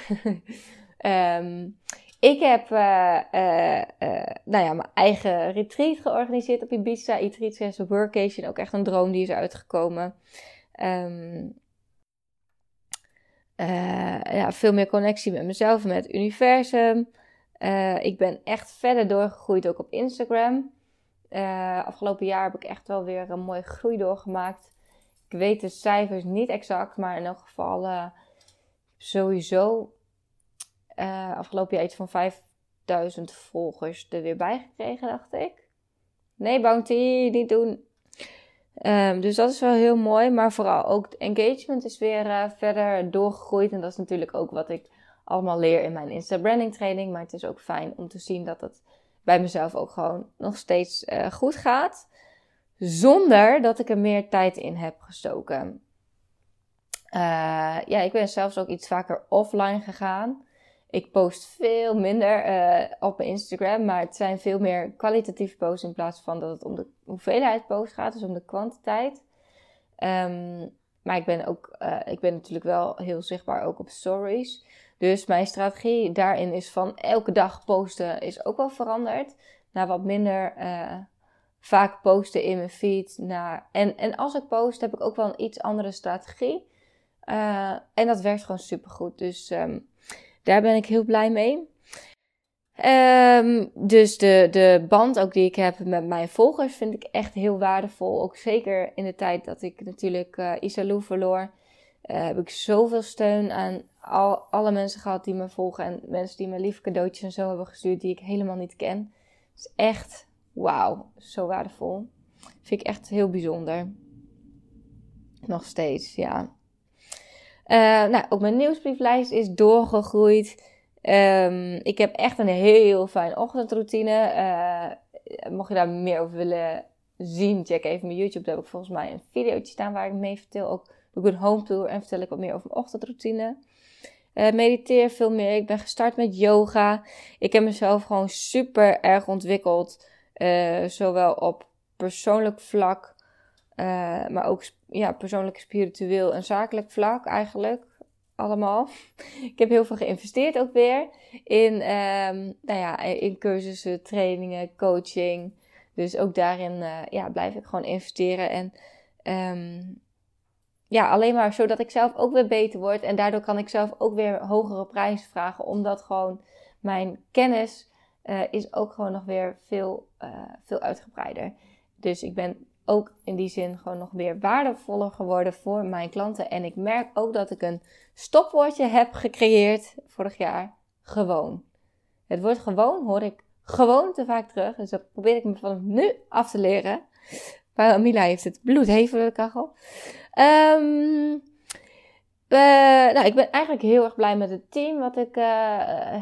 um, 1.41 1.79
ik 2.33 2.41
heb 2.41 2.71
uh, 2.71 3.21
uh, 3.33 3.83
uh, 3.99 4.35
nou 4.45 4.65
ja, 4.65 4.73
mijn 4.73 4.91
eigen 4.95 5.53
retreat 5.53 5.99
georganiseerd 5.99 6.63
op 6.63 6.73
Ibiza. 6.73 7.19
Ibiza 7.19 7.65
is 7.65 7.79
een 7.79 7.87
workation. 7.87 8.47
Ook 8.47 8.59
echt 8.59 8.73
een 8.73 8.85
droom 8.85 9.13
die 9.13 9.23
is 9.23 9.31
uitgekomen. 9.31 10.15
Um, 10.83 11.59
ja, 14.33 14.53
veel 14.53 14.73
meer 14.73 14.87
connectie 14.87 15.33
met 15.33 15.45
mezelf 15.45 15.85
met 15.85 15.97
het 15.97 16.15
universum. 16.15 17.09
ik 18.01 18.19
ben 18.19 18.41
echt 18.45 18.73
verder 18.73 19.09
doorgegroeid 19.09 19.69
ook 19.69 19.79
op 19.79 19.93
Instagram. 19.93 20.77
Uh, 21.31 21.87
afgelopen 21.87 22.27
jaar 22.27 22.45
heb 22.45 22.55
ik 22.55 22.65
echt 22.65 22.89
wel 22.89 23.05
weer 23.05 23.31
een 23.31 23.41
mooie 23.41 23.63
groei 23.63 23.97
doorgemaakt. 23.97 24.77
Ik 25.29 25.39
weet 25.39 25.61
de 25.61 25.69
cijfers 25.69 26.25
niet 26.25 26.49
exact, 26.49 26.97
maar 26.97 27.17
in 27.17 27.25
elk 27.25 27.39
geval 27.39 27.85
uh, 27.85 28.07
sowieso 28.97 29.93
uh, 30.97 31.37
afgelopen 31.37 31.77
jaar 31.77 31.85
iets 31.87 31.95
van 31.95 32.09
5000 32.09 33.33
volgers 33.33 34.07
er 34.11 34.23
weer 34.23 34.37
bij 34.37 34.59
gekregen, 34.59 35.09
dacht 35.09 35.33
ik. 35.33 35.69
Nee, 36.35 36.61
Bounty, 36.61 37.29
niet 37.33 37.49
doen. 37.49 37.87
Um, 38.83 39.21
dus 39.21 39.37
dat 39.37 39.51
is 39.51 39.61
wel 39.61 39.73
heel 39.73 39.97
mooi. 39.97 40.31
Maar 40.31 40.53
vooral 40.53 40.85
ook 40.85 41.11
de 41.11 41.17
engagement 41.17 41.85
is 41.85 41.99
weer 41.99 42.53
verder 42.57 43.11
doorgegroeid. 43.11 43.73
En 43.73 43.81
dat 43.81 43.91
is 43.91 43.97
natuurlijk 43.97 44.35
ook 44.35 44.51
wat 44.51 44.69
ik 44.69 44.91
allemaal 45.25 45.59
leer 45.59 45.83
in 45.83 45.93
mijn 45.93 46.11
Insta 46.11 46.39
branding 46.39 46.75
training. 46.75 47.13
Maar 47.13 47.23
het 47.23 47.33
is 47.33 47.45
ook 47.45 47.61
fijn 47.61 47.93
om 47.97 48.09
te 48.09 48.19
zien 48.19 48.45
dat 48.45 48.61
het 48.61 48.83
bij 49.29 49.41
mezelf 49.41 49.75
ook 49.75 49.91
gewoon 49.91 50.27
nog 50.37 50.57
steeds 50.57 51.05
uh, 51.05 51.31
goed 51.31 51.57
gaat. 51.57 52.09
Zonder 52.79 53.63
dat 53.63 53.79
ik 53.79 53.91
er 53.91 53.99
meer 53.99 54.29
tijd 54.29 54.57
in 54.57 54.77
heb 54.77 55.01
gestoken. 55.01 55.83
Uh, 57.15 57.79
ja, 57.87 58.01
ik 58.01 58.13
ben 58.13 58.29
zelfs 58.29 58.59
ook 58.59 58.69
iets 58.69 58.89
vaker 58.89 59.23
offline 59.29 59.81
gegaan. 59.81 60.47
Ik 60.91 61.13
post 61.13 61.47
veel 61.47 61.95
minder 61.99 62.47
uh, 62.47 62.93
op 63.01 63.19
mijn 63.19 63.31
Instagram, 63.31 63.85
maar 63.85 64.01
het 64.01 64.17
zijn 64.17 64.39
veel 64.39 64.59
meer 64.59 64.91
kwalitatieve 64.91 65.57
posts 65.57 65.85
in 65.85 65.95
plaats 65.95 66.21
van 66.21 66.41
dat 66.41 66.51
het 66.51 66.65
om 66.65 66.75
de 66.75 66.87
hoeveelheid 67.05 67.67
posts 67.67 67.95
gaat, 67.95 68.13
dus 68.13 68.23
om 68.23 68.35
de 68.35 68.45
kwantiteit. 68.45 69.25
Um, 69.99 70.77
maar 71.03 71.17
ik 71.17 71.25
ben 71.25 71.47
ook, 71.47 71.77
ik 72.05 72.21
ben 72.21 72.33
natuurlijk 72.33 72.65
wel 72.65 72.97
heel 72.97 73.23
zichtbaar 73.23 73.63
ook 73.63 73.79
op 73.79 73.89
stories. 73.89 74.67
Dus 74.99 75.27
mijn 75.27 75.47
strategie 75.47 76.13
daarin 76.13 76.53
is 76.53 76.71
van 76.71 76.97
elke 76.97 77.33
dag 77.33 77.65
posten 77.65 78.21
is 78.21 78.45
ook 78.45 78.57
wel 78.57 78.71
veranderd. 78.71 79.35
Naar 79.71 79.87
wat 79.87 80.05
minder 80.05 80.55
uh, 80.59 80.97
vaak 81.61 82.03
posten 82.03 82.43
in 82.43 82.57
mijn 82.57 82.71
feed. 82.71 83.19
Naar, 83.21 83.69
en, 83.73 83.97
en 83.97 84.17
als 84.17 84.35
ik 84.35 84.49
post 84.49 84.81
heb 84.81 84.95
ik 84.95 85.01
ook 85.01 85.17
wel 85.17 85.27
een 85.27 85.43
iets 85.45 85.61
andere 85.61 85.93
strategie. 85.93 86.67
Uh, 87.25 87.77
en 87.95 88.07
dat 88.07 88.21
werkt 88.21 88.43
gewoon 88.43 88.59
super 88.59 88.91
goed. 88.91 89.19
Dus 89.19 89.51
um, 89.51 89.89
daar 90.43 90.63
ben 90.63 90.75
ik 90.75 90.87
heel 90.87 91.05
blij 91.05 91.31
mee. 91.31 91.77
Um, 92.85 93.71
dus 93.75 94.19
de, 94.19 94.49
de 94.51 94.87
band 94.89 95.19
ook 95.19 95.33
die 95.33 95.45
ik 95.45 95.57
heb 95.57 95.79
met 95.79 96.07
mijn 96.07 96.29
volgers 96.29 96.75
vind 96.75 96.95
ik 96.95 97.03
echt 97.03 97.35
heel 97.35 97.59
waardevol. 97.59 98.23
Ook 98.23 98.37
zeker 98.37 98.93
in 98.95 99.05
de 99.05 99.15
tijd 99.15 99.45
dat 99.45 99.63
ik 99.63 99.85
natuurlijk 99.85 100.37
uh, 100.37 101.01
verloor. 101.01 101.51
Uh, 102.05 102.27
heb 102.27 102.39
ik 102.39 102.51
zoveel 102.51 103.03
steun 103.03 103.51
aan 103.51 103.83
al, 104.01 104.37
alle 104.37 104.71
mensen 104.71 105.01
gehad 105.01 105.25
die 105.25 105.35
me 105.35 105.49
volgen. 105.49 105.85
En 105.85 106.01
mensen 106.07 106.37
die 106.37 106.49
me 106.49 106.59
lieve 106.59 106.81
cadeautjes 106.81 107.23
en 107.23 107.33
zo 107.33 107.49
hebben 107.49 107.67
gestuurd 107.67 108.01
die 108.01 108.11
ik 108.11 108.19
helemaal 108.19 108.57
niet 108.57 108.77
ken. 108.77 109.13
Het 109.51 109.59
is 109.59 109.73
echt 109.77 110.27
wauw, 110.53 111.11
zo 111.17 111.47
waardevol. 111.47 112.09
Vind 112.63 112.81
ik 112.81 112.87
echt 112.87 113.09
heel 113.09 113.31
bijzonder. 113.31 113.93
Nog 115.47 115.65
steeds, 115.65 116.15
ja. 116.15 116.41
Uh, 117.67 118.11
nou, 118.11 118.25
ook 118.29 118.41
mijn 118.41 118.57
nieuwsbrieflijst 118.57 119.31
is 119.31 119.51
doorgegroeid. 119.51 120.77
Um, 121.03 121.75
ik 121.75 121.99
heb 121.99 122.15
echt 122.15 122.39
een 122.39 122.49
heel 122.49 123.07
fijn 123.07 123.37
ochtendroutine. 123.37 124.33
Uh, 124.35 125.53
mocht 125.53 125.69
je 125.69 125.75
daar 125.75 125.89
meer 125.89 126.21
over 126.21 126.37
willen 126.37 126.85
zien, 127.17 127.67
check 127.67 127.85
even 127.85 128.07
mijn 128.07 128.19
YouTube. 128.19 128.45
Daar 128.45 128.55
heb 128.55 128.65
ik 128.65 128.71
volgens 128.71 128.93
mij 128.93 129.13
een 129.13 129.23
videootje 129.31 129.73
staan 129.73 129.93
waar 129.93 130.07
ik 130.07 130.13
mee 130.13 130.39
vertel. 130.39 130.69
Ook 130.69 130.87
doe 131.23 131.31
ik 131.31 131.35
een 131.35 131.41
home 131.41 131.63
tour 131.63 131.87
en 131.87 132.01
vertel 132.01 132.21
ik 132.21 132.29
wat 132.29 132.39
meer 132.39 132.55
over 132.55 132.67
mijn 132.69 132.81
ochtendroutine. 132.81 133.57
Uh, 134.35 134.53
mediteer 134.53 135.11
veel 135.11 135.31
meer. 135.31 135.57
Ik 135.57 135.67
ben 135.67 135.79
gestart 135.79 136.17
met 136.17 136.39
yoga. 136.39 137.03
Ik 137.39 137.53
heb 137.53 137.63
mezelf 137.63 138.05
gewoon 138.05 138.29
super 138.29 139.01
erg 139.01 139.29
ontwikkeld. 139.29 140.09
Uh, 140.37 140.85
zowel 140.85 141.33
op 141.33 141.67
persoonlijk 141.97 142.61
vlak, 142.61 143.15
maar 144.29 144.45
ook 144.45 144.63
ja, 144.87 145.13
persoonlijk, 145.13 145.59
spiritueel 145.59 146.35
en 146.35 146.45
zakelijk 146.45 146.91
vlak 146.91 147.27
eigenlijk 147.27 147.85
allemaal. 148.35 148.89
Ik 149.53 149.59
heb 149.59 149.69
heel 149.69 149.85
veel 149.85 149.97
geïnvesteerd 149.97 150.59
ook 150.59 150.73
weer 150.73 151.09
in, 151.45 151.73
um, 151.73 152.55
nou 152.63 152.79
ja, 152.79 152.99
in 152.99 153.39
cursussen, 153.39 154.03
trainingen, 154.03 154.77
coaching. 154.77 155.53
Dus 155.95 156.17
ook 156.17 156.35
daarin 156.35 156.85
ja, 157.11 157.29
blijf 157.29 157.55
ik 157.55 157.65
gewoon 157.65 157.85
investeren. 157.85 158.51
En 158.51 158.73
um, 159.57 160.01
ja, 160.89 161.11
alleen 161.11 161.35
maar 161.35 161.53
zodat 161.53 161.79
ik 161.79 161.91
zelf 161.91 162.15
ook 162.15 162.33
weer 162.33 162.47
beter 162.47 162.81
word. 162.81 163.03
En 163.03 163.17
daardoor 163.17 163.41
kan 163.41 163.59
ik 163.59 163.69
zelf 163.69 163.95
ook 163.99 164.15
weer 164.15 164.47
hogere 164.47 164.87
prijzen 164.87 165.31
vragen. 165.31 165.65
Omdat 165.65 166.03
gewoon 166.03 166.41
mijn 166.81 167.25
kennis 167.31 167.91
uh, 168.25 168.41
is 168.51 168.73
ook 168.75 168.93
gewoon 168.93 169.13
nog 169.13 169.25
weer 169.25 169.59
veel, 169.67 170.09
uh, 170.21 170.31
veel 170.65 170.81
uitgebreider. 170.81 171.55
Dus 171.97 172.23
ik 172.23 172.35
ben 172.35 172.67
ook 172.85 173.15
in 173.25 173.37
die 173.37 173.49
zin 173.49 173.79
gewoon 173.79 173.99
nog 173.99 174.11
weer 174.11 174.39
waardevoller 174.39 175.11
geworden 175.11 175.53
voor 175.53 175.85
mijn 175.85 176.11
klanten. 176.11 176.51
En 176.51 176.65
ik 176.65 176.77
merk 176.77 177.11
ook 177.15 177.33
dat 177.33 177.51
ik 177.51 177.63
een 177.63 177.83
stopwoordje 178.15 178.87
heb 178.87 179.13
gecreëerd 179.13 179.95
vorig 180.07 180.37
jaar. 180.37 180.77
gewoon. 181.03 181.65
Het 182.27 182.41
woord 182.41 182.59
gewoon 182.59 183.07
hoor 183.07 183.23
ik 183.23 183.45
gewoon 183.63 184.13
te 184.13 184.25
vaak 184.25 184.49
terug. 184.49 184.77
Dus 184.77 184.91
dat 184.91 185.13
probeer 185.13 185.37
ik 185.37 185.45
me 185.45 185.57
vanaf 185.57 185.81
nu 185.81 186.13
af 186.29 186.51
te 186.51 186.59
leren. 186.59 187.01
Maar 187.75 188.01
Mila 188.01 188.23
heeft 188.23 188.45
het 188.45 188.61
bloedheet 188.63 189.09
voor 189.09 189.19
de 189.19 189.33
kachel. 189.33 189.77
Um, 190.39 191.43
nou, 192.49 193.27
ik 193.27 193.35
ben 193.35 193.51
eigenlijk 193.51 193.83
heel 193.83 194.05
erg 194.05 194.15
blij 194.15 194.37
met 194.37 194.51
het 194.51 194.71
team 194.71 194.99
wat 194.99 195.17
ik 195.17 195.37
uh, 195.37 195.47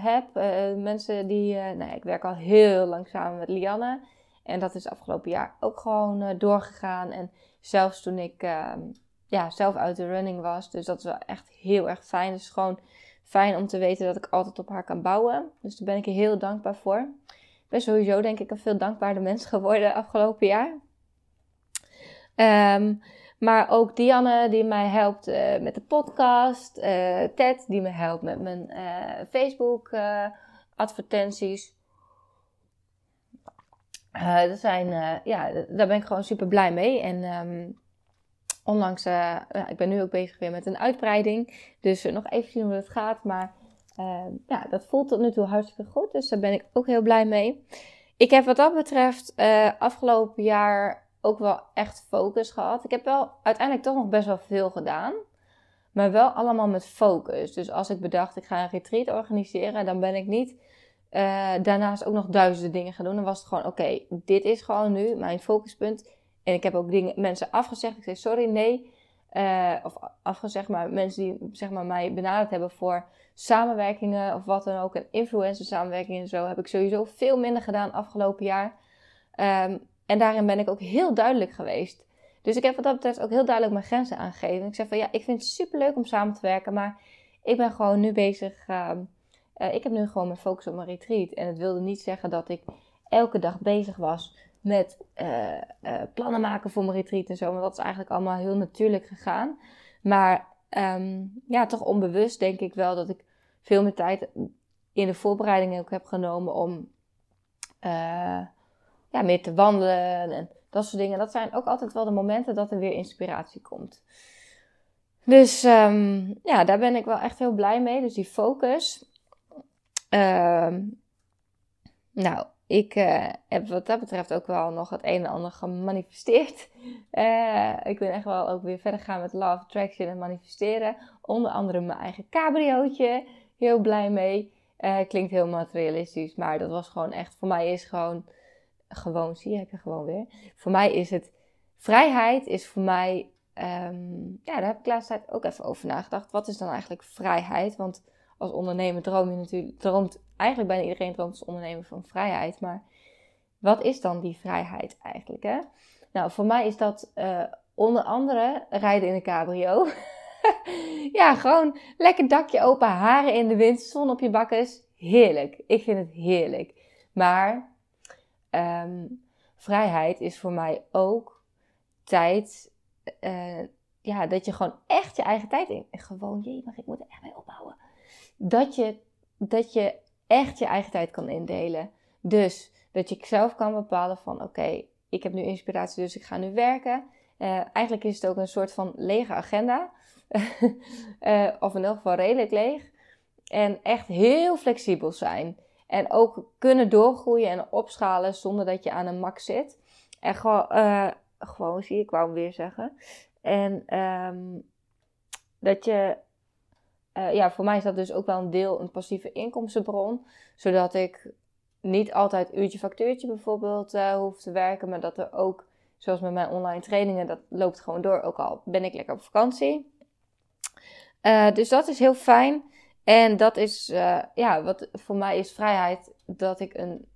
heb. 0.04 0.24
Uh, 0.34 0.82
mensen 0.82 1.26
die. 1.26 1.54
nou, 1.54 1.94
ik 1.94 2.04
werk 2.04 2.24
al 2.24 2.34
heel 2.34 2.86
lang 2.86 3.08
samen 3.08 3.38
met 3.38 3.48
Lianne. 3.48 4.00
En 4.44 4.60
dat 4.60 4.74
is 4.74 4.88
afgelopen 4.88 5.30
jaar 5.30 5.54
ook 5.60 5.80
gewoon 5.80 6.38
doorgegaan. 6.38 7.10
En 7.10 7.30
zelfs 7.60 8.02
toen 8.02 8.18
ik 8.18 8.42
ehm, 8.42 8.80
ja, 9.26 9.50
zelf 9.50 9.76
uit 9.76 9.96
de 9.96 10.06
running 10.06 10.40
was. 10.40 10.70
Dus 10.70 10.84
dat 10.84 10.98
is 10.98 11.04
wel 11.04 11.18
echt 11.18 11.48
heel 11.48 11.88
erg 11.88 12.04
fijn. 12.04 12.32
Is 12.32 12.50
gewoon 12.50 12.78
fijn 13.24 13.56
om 13.56 13.66
te 13.66 13.78
weten 13.78 14.06
dat 14.06 14.16
ik 14.16 14.26
altijd 14.30 14.58
op 14.58 14.68
haar 14.68 14.84
kan 14.84 15.02
bouwen. 15.02 15.50
Dus 15.62 15.76
daar 15.76 15.86
ben 15.86 15.96
ik 15.96 16.04
heel 16.04 16.38
dankbaar 16.38 16.76
voor. 16.76 17.08
Ik 17.26 17.68
ben 17.68 17.80
sowieso 17.80 18.20
denk 18.20 18.40
ik 18.40 18.50
een 18.50 18.58
veel 18.58 18.78
dankbaarder 18.78 19.22
mens 19.22 19.46
geworden 19.46 19.94
afgelopen 20.04 20.46
jaar. 20.46 20.74
Um, 22.76 23.02
maar 23.38 23.70
ook 23.70 23.96
Dianne 23.96 24.48
die 24.48 24.64
mij 24.64 24.86
helpt 24.86 25.28
uh, 25.28 25.58
met 25.58 25.74
de 25.74 25.80
podcast. 25.80 26.78
Uh, 26.78 27.24
Ted 27.34 27.64
die 27.68 27.80
me 27.80 27.88
helpt 27.88 28.22
met 28.22 28.40
mijn 28.40 28.70
uh, 28.70 29.26
Facebook 29.30 29.90
advertenties. 30.76 31.74
dat 34.48 34.58
zijn, 34.58 35.20
ja, 35.24 35.50
daar 35.68 35.86
ben 35.86 35.96
ik 35.96 36.04
gewoon 36.04 36.24
super 36.24 36.46
blij 36.46 36.72
mee. 36.72 37.00
En 37.00 37.24
um, 37.24 37.78
onlangs, 38.64 39.02
ja, 39.02 39.46
ik 39.68 39.76
ben 39.76 39.88
nu 39.88 40.02
ook 40.02 40.10
bezig 40.10 40.38
weer 40.38 40.50
met 40.50 40.66
een 40.66 40.78
uitbreiding. 40.78 41.70
Dus 41.80 42.04
nog 42.04 42.30
even 42.30 42.50
zien 42.50 42.64
hoe 42.64 42.72
het 42.72 42.88
gaat. 42.88 43.24
Maar 43.24 43.54
ehm, 43.96 44.32
ja, 44.46 44.66
dat 44.70 44.86
voelt 44.86 45.08
tot 45.08 45.20
nu 45.20 45.32
toe 45.32 45.44
hartstikke 45.44 45.90
goed. 45.90 46.12
Dus 46.12 46.28
daar 46.28 46.40
ben 46.40 46.52
ik 46.52 46.64
ook 46.72 46.86
heel 46.86 47.02
blij 47.02 47.26
mee. 47.26 47.66
Ik 48.16 48.30
heb 48.30 48.44
wat 48.44 48.56
dat 48.56 48.74
betreft 48.74 49.32
afgelopen 49.78 50.42
jaar 50.42 51.05
ook 51.26 51.38
wel 51.38 51.60
echt 51.74 52.06
focus 52.08 52.50
gehad. 52.50 52.84
Ik 52.84 52.90
heb 52.90 53.04
wel 53.04 53.30
uiteindelijk 53.42 53.86
toch 53.86 53.96
nog 53.96 54.08
best 54.08 54.26
wel 54.26 54.38
veel 54.38 54.70
gedaan. 54.70 55.12
Maar 55.92 56.12
wel 56.12 56.28
allemaal 56.28 56.68
met 56.68 56.86
focus. 56.86 57.52
Dus 57.52 57.70
als 57.70 57.90
ik 57.90 58.00
bedacht, 58.00 58.36
ik 58.36 58.44
ga 58.44 58.62
een 58.62 58.68
retreat 58.68 59.10
organiseren, 59.10 59.84
dan 59.84 60.00
ben 60.00 60.14
ik 60.14 60.26
niet 60.26 60.50
uh, 60.50 61.54
daarnaast 61.62 62.04
ook 62.04 62.14
nog 62.14 62.26
duizenden 62.26 62.72
dingen 62.72 62.92
gaan 62.92 63.04
doen. 63.04 63.14
Dan 63.14 63.24
was 63.24 63.38
het 63.38 63.48
gewoon, 63.48 63.66
oké, 63.66 64.00
dit 64.08 64.44
is 64.44 64.62
gewoon 64.62 64.92
nu 64.92 65.14
mijn 65.14 65.38
focuspunt. 65.38 66.08
En 66.44 66.54
ik 66.54 66.62
heb 66.62 66.74
ook 66.74 66.90
dingen, 66.90 67.20
mensen 67.20 67.50
afgezegd. 67.50 67.96
Ik 67.96 68.02
zei, 68.02 68.16
sorry, 68.16 68.50
nee. 68.50 68.94
Uh, 69.32 69.74
of 69.82 69.96
afgezegd, 70.22 70.68
maar 70.68 70.90
mensen 70.90 71.22
die 71.22 71.48
zeg 71.52 71.70
maar, 71.70 71.86
mij 71.86 72.14
benaderd 72.14 72.50
hebben 72.50 72.70
voor 72.70 73.04
samenwerkingen 73.34 74.34
of 74.34 74.44
wat 74.44 74.64
dan 74.64 74.78
ook. 74.78 74.94
En 74.94 75.06
influencer 75.10 75.64
samenwerkingen 75.64 76.20
en 76.20 76.28
zo 76.28 76.46
heb 76.46 76.58
ik 76.58 76.66
sowieso 76.66 77.04
veel 77.04 77.38
minder 77.38 77.62
gedaan 77.62 77.92
afgelopen 77.92 78.44
jaar. 78.44 78.76
Um, 79.40 79.88
en 80.06 80.18
daarin 80.18 80.46
ben 80.46 80.58
ik 80.58 80.68
ook 80.68 80.80
heel 80.80 81.14
duidelijk 81.14 81.50
geweest. 81.50 82.04
Dus 82.42 82.56
ik 82.56 82.62
heb 82.62 82.74
wat 82.74 82.84
dat 82.84 82.94
betreft 82.94 83.20
ook 83.20 83.30
heel 83.30 83.44
duidelijk 83.44 83.74
mijn 83.74 83.86
grenzen 83.86 84.18
aangegeven. 84.18 84.66
Ik 84.66 84.74
zeg 84.74 84.88
van 84.88 84.98
ja, 84.98 85.08
ik 85.12 85.22
vind 85.22 85.40
het 85.40 85.50
super 85.50 85.78
leuk 85.78 85.96
om 85.96 86.04
samen 86.04 86.34
te 86.34 86.40
werken, 86.40 86.72
maar 86.72 87.00
ik 87.42 87.56
ben 87.56 87.72
gewoon 87.72 88.00
nu 88.00 88.12
bezig. 88.12 88.68
Uh, 88.68 88.90
uh, 89.56 89.74
ik 89.74 89.82
heb 89.82 89.92
nu 89.92 90.06
gewoon 90.06 90.26
mijn 90.26 90.38
focus 90.38 90.66
op 90.66 90.74
mijn 90.74 90.88
retreat. 90.88 91.30
En 91.30 91.46
het 91.46 91.58
wilde 91.58 91.80
niet 91.80 92.00
zeggen 92.00 92.30
dat 92.30 92.48
ik 92.48 92.62
elke 93.08 93.38
dag 93.38 93.60
bezig 93.60 93.96
was 93.96 94.36
met 94.60 94.98
uh, 95.22 96.02
plannen 96.14 96.40
maken 96.40 96.70
voor 96.70 96.84
mijn 96.84 96.96
retreat 96.96 97.28
en 97.28 97.36
zo. 97.36 97.50
Want 97.50 97.62
dat 97.62 97.72
is 97.72 97.78
eigenlijk 97.78 98.10
allemaal 98.10 98.36
heel 98.36 98.56
natuurlijk 98.56 99.06
gegaan. 99.06 99.58
Maar 100.00 100.46
um, 100.70 101.42
ja, 101.48 101.66
toch 101.66 101.80
onbewust 101.80 102.38
denk 102.38 102.60
ik 102.60 102.74
wel 102.74 102.94
dat 102.94 103.08
ik 103.08 103.24
veel 103.62 103.82
meer 103.82 103.94
tijd 103.94 104.28
in 104.92 105.06
de 105.06 105.14
voorbereidingen 105.14 105.80
ook 105.80 105.90
heb 105.90 106.04
genomen 106.04 106.54
om 106.54 106.88
ja, 109.16 109.22
meer 109.22 109.42
te 109.42 109.54
wandelen 109.54 110.30
en 110.32 110.48
dat 110.70 110.84
soort 110.84 111.02
dingen. 111.02 111.18
Dat 111.18 111.30
zijn 111.30 111.54
ook 111.54 111.66
altijd 111.66 111.92
wel 111.92 112.04
de 112.04 112.10
momenten 112.10 112.54
dat 112.54 112.70
er 112.70 112.78
weer 112.78 112.92
inspiratie 112.92 113.60
komt. 113.60 114.02
Dus 115.24 115.64
um, 115.64 116.34
ja, 116.42 116.64
daar 116.64 116.78
ben 116.78 116.96
ik 116.96 117.04
wel 117.04 117.18
echt 117.18 117.38
heel 117.38 117.52
blij 117.52 117.82
mee. 117.82 118.00
Dus 118.00 118.14
die 118.14 118.24
focus. 118.24 119.10
Uh, 120.10 120.74
nou, 122.10 122.46
ik 122.66 122.94
uh, 122.94 123.28
heb 123.48 123.68
wat 123.68 123.86
dat 123.86 124.00
betreft 124.00 124.34
ook 124.34 124.46
wel 124.46 124.70
nog 124.70 124.90
het 124.90 125.00
een 125.04 125.24
en 125.24 125.30
ander 125.30 125.50
gemanifesteerd. 125.50 126.68
Uh, 127.12 127.72
ik 127.92 127.98
ben 127.98 128.12
echt 128.12 128.24
wel 128.24 128.48
ook 128.48 128.62
weer 128.62 128.78
verder 128.78 129.00
gaan 129.00 129.20
met 129.20 129.32
Love 129.32 129.46
Attraction 129.46 130.08
en 130.08 130.18
manifesteren. 130.18 130.96
Onder 131.20 131.50
andere 131.50 131.80
mijn 131.80 131.98
eigen 131.98 132.28
cabriootje. 132.30 133.26
Heel 133.58 133.78
blij 133.78 134.10
mee. 134.10 134.54
Uh, 134.80 134.98
klinkt 135.08 135.30
heel 135.30 135.46
materialistisch, 135.46 136.34
maar 136.34 136.58
dat 136.58 136.70
was 136.70 136.88
gewoon 136.88 137.12
echt, 137.12 137.36
voor 137.38 137.48
mij 137.48 137.72
is 137.72 137.84
gewoon 137.84 138.24
gewoon, 138.88 139.36
zie 139.36 139.52
je, 139.52 139.58
heb 139.58 139.70
je 139.70 139.78
gewoon 139.78 140.04
weer. 140.04 140.26
Voor 140.54 140.72
mij 140.72 140.92
is 140.92 141.10
het, 141.10 141.32
vrijheid 141.76 142.46
is 142.46 142.66
voor 142.66 142.82
mij, 142.82 143.30
um, 143.54 144.40
ja, 144.44 144.54
daar 144.54 144.66
heb 144.66 144.78
ik 144.78 144.84
de 144.84 144.90
laatste 144.90 145.12
tijd 145.12 145.30
ook 145.30 145.44
even 145.44 145.64
over 145.64 145.86
nagedacht. 145.86 146.30
Wat 146.30 146.48
is 146.48 146.58
dan 146.58 146.68
eigenlijk 146.68 147.02
vrijheid? 147.02 147.76
Want 147.76 148.04
als 148.38 148.50
ondernemer 148.50 149.02
droom 149.02 149.30
je 149.30 149.36
natuurlijk, 149.36 149.78
droomt, 149.78 150.22
eigenlijk 150.36 150.70
bijna 150.70 150.84
iedereen 150.88 151.12
droomt 151.12 151.30
als 151.30 151.44
ondernemer 151.44 151.84
van 151.84 152.04
vrijheid. 152.04 152.60
Maar 152.60 152.82
wat 153.58 153.82
is 153.82 154.00
dan 154.00 154.20
die 154.20 154.36
vrijheid 154.36 154.98
eigenlijk, 155.02 155.42
hè? 155.42 155.58
Nou, 156.12 156.30
voor 156.30 156.44
mij 156.44 156.66
is 156.66 156.76
dat 156.76 157.12
uh, 157.14 157.42
onder 157.74 158.02
andere 158.02 158.66
rijden 158.70 159.08
in 159.08 159.14
een 159.14 159.22
cabrio. 159.22 159.86
ja, 161.12 161.34
gewoon 161.34 161.78
lekker 161.98 162.28
dakje 162.28 162.60
open, 162.60 162.88
haren 162.88 163.34
in 163.34 163.48
de 163.48 163.56
wind, 163.56 163.80
zon 163.80 164.10
op 164.10 164.20
je 164.20 164.30
bakkes. 164.30 164.82
Heerlijk. 164.94 165.62
Ik 165.66 165.82
vind 165.82 165.98
het 165.98 166.12
heerlijk. 166.12 166.74
Maar 167.12 167.75
um, 168.56 169.24
vrijheid 169.56 170.20
is 170.20 170.38
voor 170.38 170.52
mij 170.52 170.82
ook 170.90 171.42
tijd. 172.04 172.70
Uh, 173.20 173.62
ja, 174.00 174.26
dat 174.26 174.44
je 174.44 174.52
gewoon 174.52 174.74
echt 174.86 175.16
je 175.16 175.22
eigen 175.22 175.48
tijd 175.48 175.68
in. 175.68 175.86
Gewoon, 175.90 176.40
jee, 176.40 176.62
maar 176.64 176.74
ik 176.76 176.86
moet 176.86 177.00
er 177.00 177.06
echt 177.08 177.22
mee 177.22 177.36
opbouwen. 177.36 177.76
Dat 178.36 178.74
je, 178.74 178.96
dat 179.36 179.72
je 179.72 179.94
echt 180.26 180.58
je 180.58 180.64
eigen 180.64 180.90
tijd 180.90 181.10
kan 181.10 181.28
indelen. 181.28 181.90
Dus 182.20 182.72
dat 182.92 183.08
je 183.08 183.18
zelf 183.20 183.54
kan 183.54 183.74
bepalen 183.74 184.16
van 184.16 184.42
oké, 184.42 184.84
ik 185.08 185.22
heb 185.22 185.32
nu 185.32 185.42
inspiratie, 185.42 186.02
dus 186.02 186.16
ik 186.16 186.24
ga 186.24 186.36
nu 186.36 186.52
werken. 186.52 187.04
Uh, 187.38 187.60
eigenlijk 187.72 188.04
is 188.04 188.14
het 188.14 188.30
ook 188.30 188.36
een 188.36 188.48
soort 188.48 188.72
van 188.72 188.92
lege 188.96 189.32
agenda. 189.32 189.90
uh, 191.20 191.48
of 191.60 191.74
in 191.74 191.84
elk 191.84 191.96
geval 191.96 192.14
redelijk 192.14 192.50
leeg. 192.50 192.90
En 193.46 193.82
echt 193.82 194.06
heel 194.06 194.56
flexibel 194.56 195.12
zijn. 195.12 195.56
En 195.86 196.10
ook 196.10 196.52
kunnen 196.58 196.88
doorgroeien 196.88 197.50
en 197.50 197.66
opschalen 197.70 198.34
zonder 198.34 198.64
dat 198.64 198.84
je 198.84 198.90
aan 198.90 199.06
een 199.06 199.20
max 199.20 199.44
zit. 199.44 199.78
En 200.20 200.34
gewoon, 200.34 200.66
uh, 200.70 201.10
gewoon 201.38 201.82
zie 201.82 202.00
ik, 202.00 202.10
wou 202.10 202.24
hem 202.24 202.34
weer 202.34 202.52
zeggen. 202.52 202.98
En 203.40 203.98
um, 203.98 204.68
dat 205.58 205.84
je, 205.84 206.16
uh, 207.14 207.34
ja, 207.34 207.50
voor 207.50 207.64
mij 207.64 207.76
is 207.76 207.82
dat 207.82 207.96
dus 207.96 208.12
ook 208.12 208.26
wel 208.26 208.38
een 208.38 208.50
deel 208.50 208.80
een 208.80 208.90
passieve 208.90 209.32
inkomstenbron. 209.32 210.26
Zodat 210.54 210.94
ik 210.94 211.30
niet 211.80 212.12
altijd 212.12 212.54
uurtje 212.54 212.78
factuurtje 212.78 213.26
bijvoorbeeld 213.26 213.94
uh, 213.94 214.16
hoef 214.16 214.40
te 214.40 214.52
werken. 214.52 214.88
Maar 214.88 215.00
dat 215.00 215.18
er 215.18 215.32
ook, 215.32 215.66
zoals 215.96 216.20
met 216.20 216.32
mijn 216.32 216.50
online 216.50 216.80
trainingen, 216.80 217.26
dat 217.26 217.38
loopt 217.48 217.80
gewoon 217.80 218.00
door. 218.00 218.20
Ook 218.20 218.38
al 218.38 218.60
ben 218.64 218.84
ik 218.84 218.94
lekker 218.94 219.14
op 219.14 219.22
vakantie. 219.22 219.90
dus 221.54 221.68
dat 221.68 221.88
is 221.88 221.98
heel 221.98 222.14
fijn. 222.14 222.62
En 223.06 223.36
dat 223.36 223.56
is, 223.56 223.90
uh, 223.90 224.22
ja, 224.34 224.62
wat 224.62 224.88
voor 224.92 225.16
mij 225.16 225.38
is 225.38 225.52
vrijheid 225.52 226.12
dat 226.24 226.60
ik 226.60 226.74
een 226.74 227.06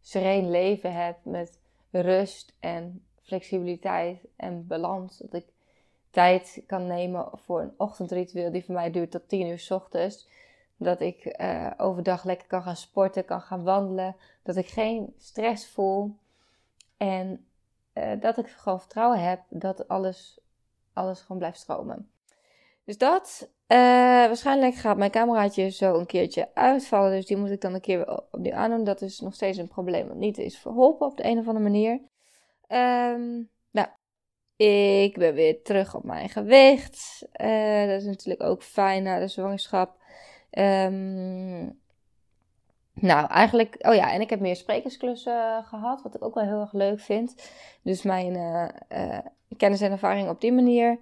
sereen 0.00 0.50
leven 0.50 0.92
heb 0.92 1.18
met 1.22 1.58
rust 1.90 2.54
en 2.60 3.04
flexibiliteit 3.22 4.18
en 4.36 4.66
balans. 4.66 5.18
Dat 5.18 5.32
ik 5.34 5.46
tijd 6.10 6.62
kan 6.66 6.86
nemen 6.86 7.28
voor 7.32 7.60
een 7.60 7.74
ochtendritueel 7.76 8.52
die 8.52 8.64
voor 8.64 8.74
mij 8.74 8.90
duurt 8.90 9.10
tot 9.10 9.28
10 9.28 9.46
uur 9.46 9.58
s 9.58 9.70
ochtends. 9.70 10.28
Dat 10.76 11.00
ik 11.00 11.40
uh, 11.40 11.70
overdag 11.76 12.24
lekker 12.24 12.46
kan 12.46 12.62
gaan 12.62 12.76
sporten, 12.76 13.24
kan 13.24 13.40
gaan 13.40 13.62
wandelen. 13.62 14.16
Dat 14.42 14.56
ik 14.56 14.66
geen 14.66 15.14
stress 15.18 15.66
voel. 15.66 16.16
En 16.96 17.46
uh, 17.94 18.20
dat 18.20 18.38
ik 18.38 18.48
gewoon 18.48 18.80
vertrouwen 18.80 19.20
heb 19.20 19.40
dat 19.48 19.88
alles, 19.88 20.40
alles 20.92 21.20
gewoon 21.20 21.38
blijft 21.38 21.58
stromen. 21.58 22.10
Dus 22.86 22.98
dat. 22.98 23.54
Uh, 23.68 23.78
waarschijnlijk 23.78 24.74
gaat 24.74 24.96
mijn 24.96 25.10
cameraatje 25.10 25.70
zo 25.70 25.98
een 25.98 26.06
keertje 26.06 26.48
uitvallen. 26.54 27.10
Dus 27.10 27.26
die 27.26 27.36
moet 27.36 27.50
ik 27.50 27.60
dan 27.60 27.74
een 27.74 27.80
keer 27.80 28.22
opnieuw 28.30 28.54
aandoen. 28.54 28.84
Dat 28.84 29.00
is 29.00 29.20
nog 29.20 29.34
steeds 29.34 29.58
een 29.58 29.68
probleem 29.68 30.08
wat 30.08 30.16
niet 30.16 30.38
is 30.38 30.58
verholpen 30.58 31.06
op 31.06 31.16
de 31.16 31.24
een 31.24 31.38
of 31.38 31.46
andere 31.46 31.64
manier. 31.64 31.92
Um, 32.68 33.50
nou, 33.70 33.88
ik 34.56 35.18
ben 35.18 35.34
weer 35.34 35.62
terug 35.62 35.94
op 35.94 36.04
mijn 36.04 36.28
gewicht. 36.28 37.26
Uh, 37.40 37.86
dat 37.86 38.00
is 38.00 38.06
natuurlijk 38.06 38.42
ook 38.42 38.62
fijn 38.62 39.02
na 39.02 39.18
de 39.18 39.28
zwangerschap. 39.28 39.96
Um, 40.50 41.80
nou, 42.92 43.28
eigenlijk, 43.28 43.76
oh 43.78 43.94
ja, 43.94 44.12
en 44.12 44.20
ik 44.20 44.30
heb 44.30 44.40
meer 44.40 44.56
sprekersklussen 44.56 45.64
gehad, 45.64 46.02
wat 46.02 46.14
ik 46.14 46.24
ook 46.24 46.34
wel 46.34 46.44
heel 46.44 46.60
erg 46.60 46.72
leuk 46.72 47.00
vind. 47.00 47.50
Dus 47.82 48.02
mijn 48.02 48.34
uh, 48.88 49.18
kennis 49.56 49.80
en 49.80 49.90
ervaring 49.90 50.28
op 50.28 50.40
die 50.40 50.52
manier 50.52 50.98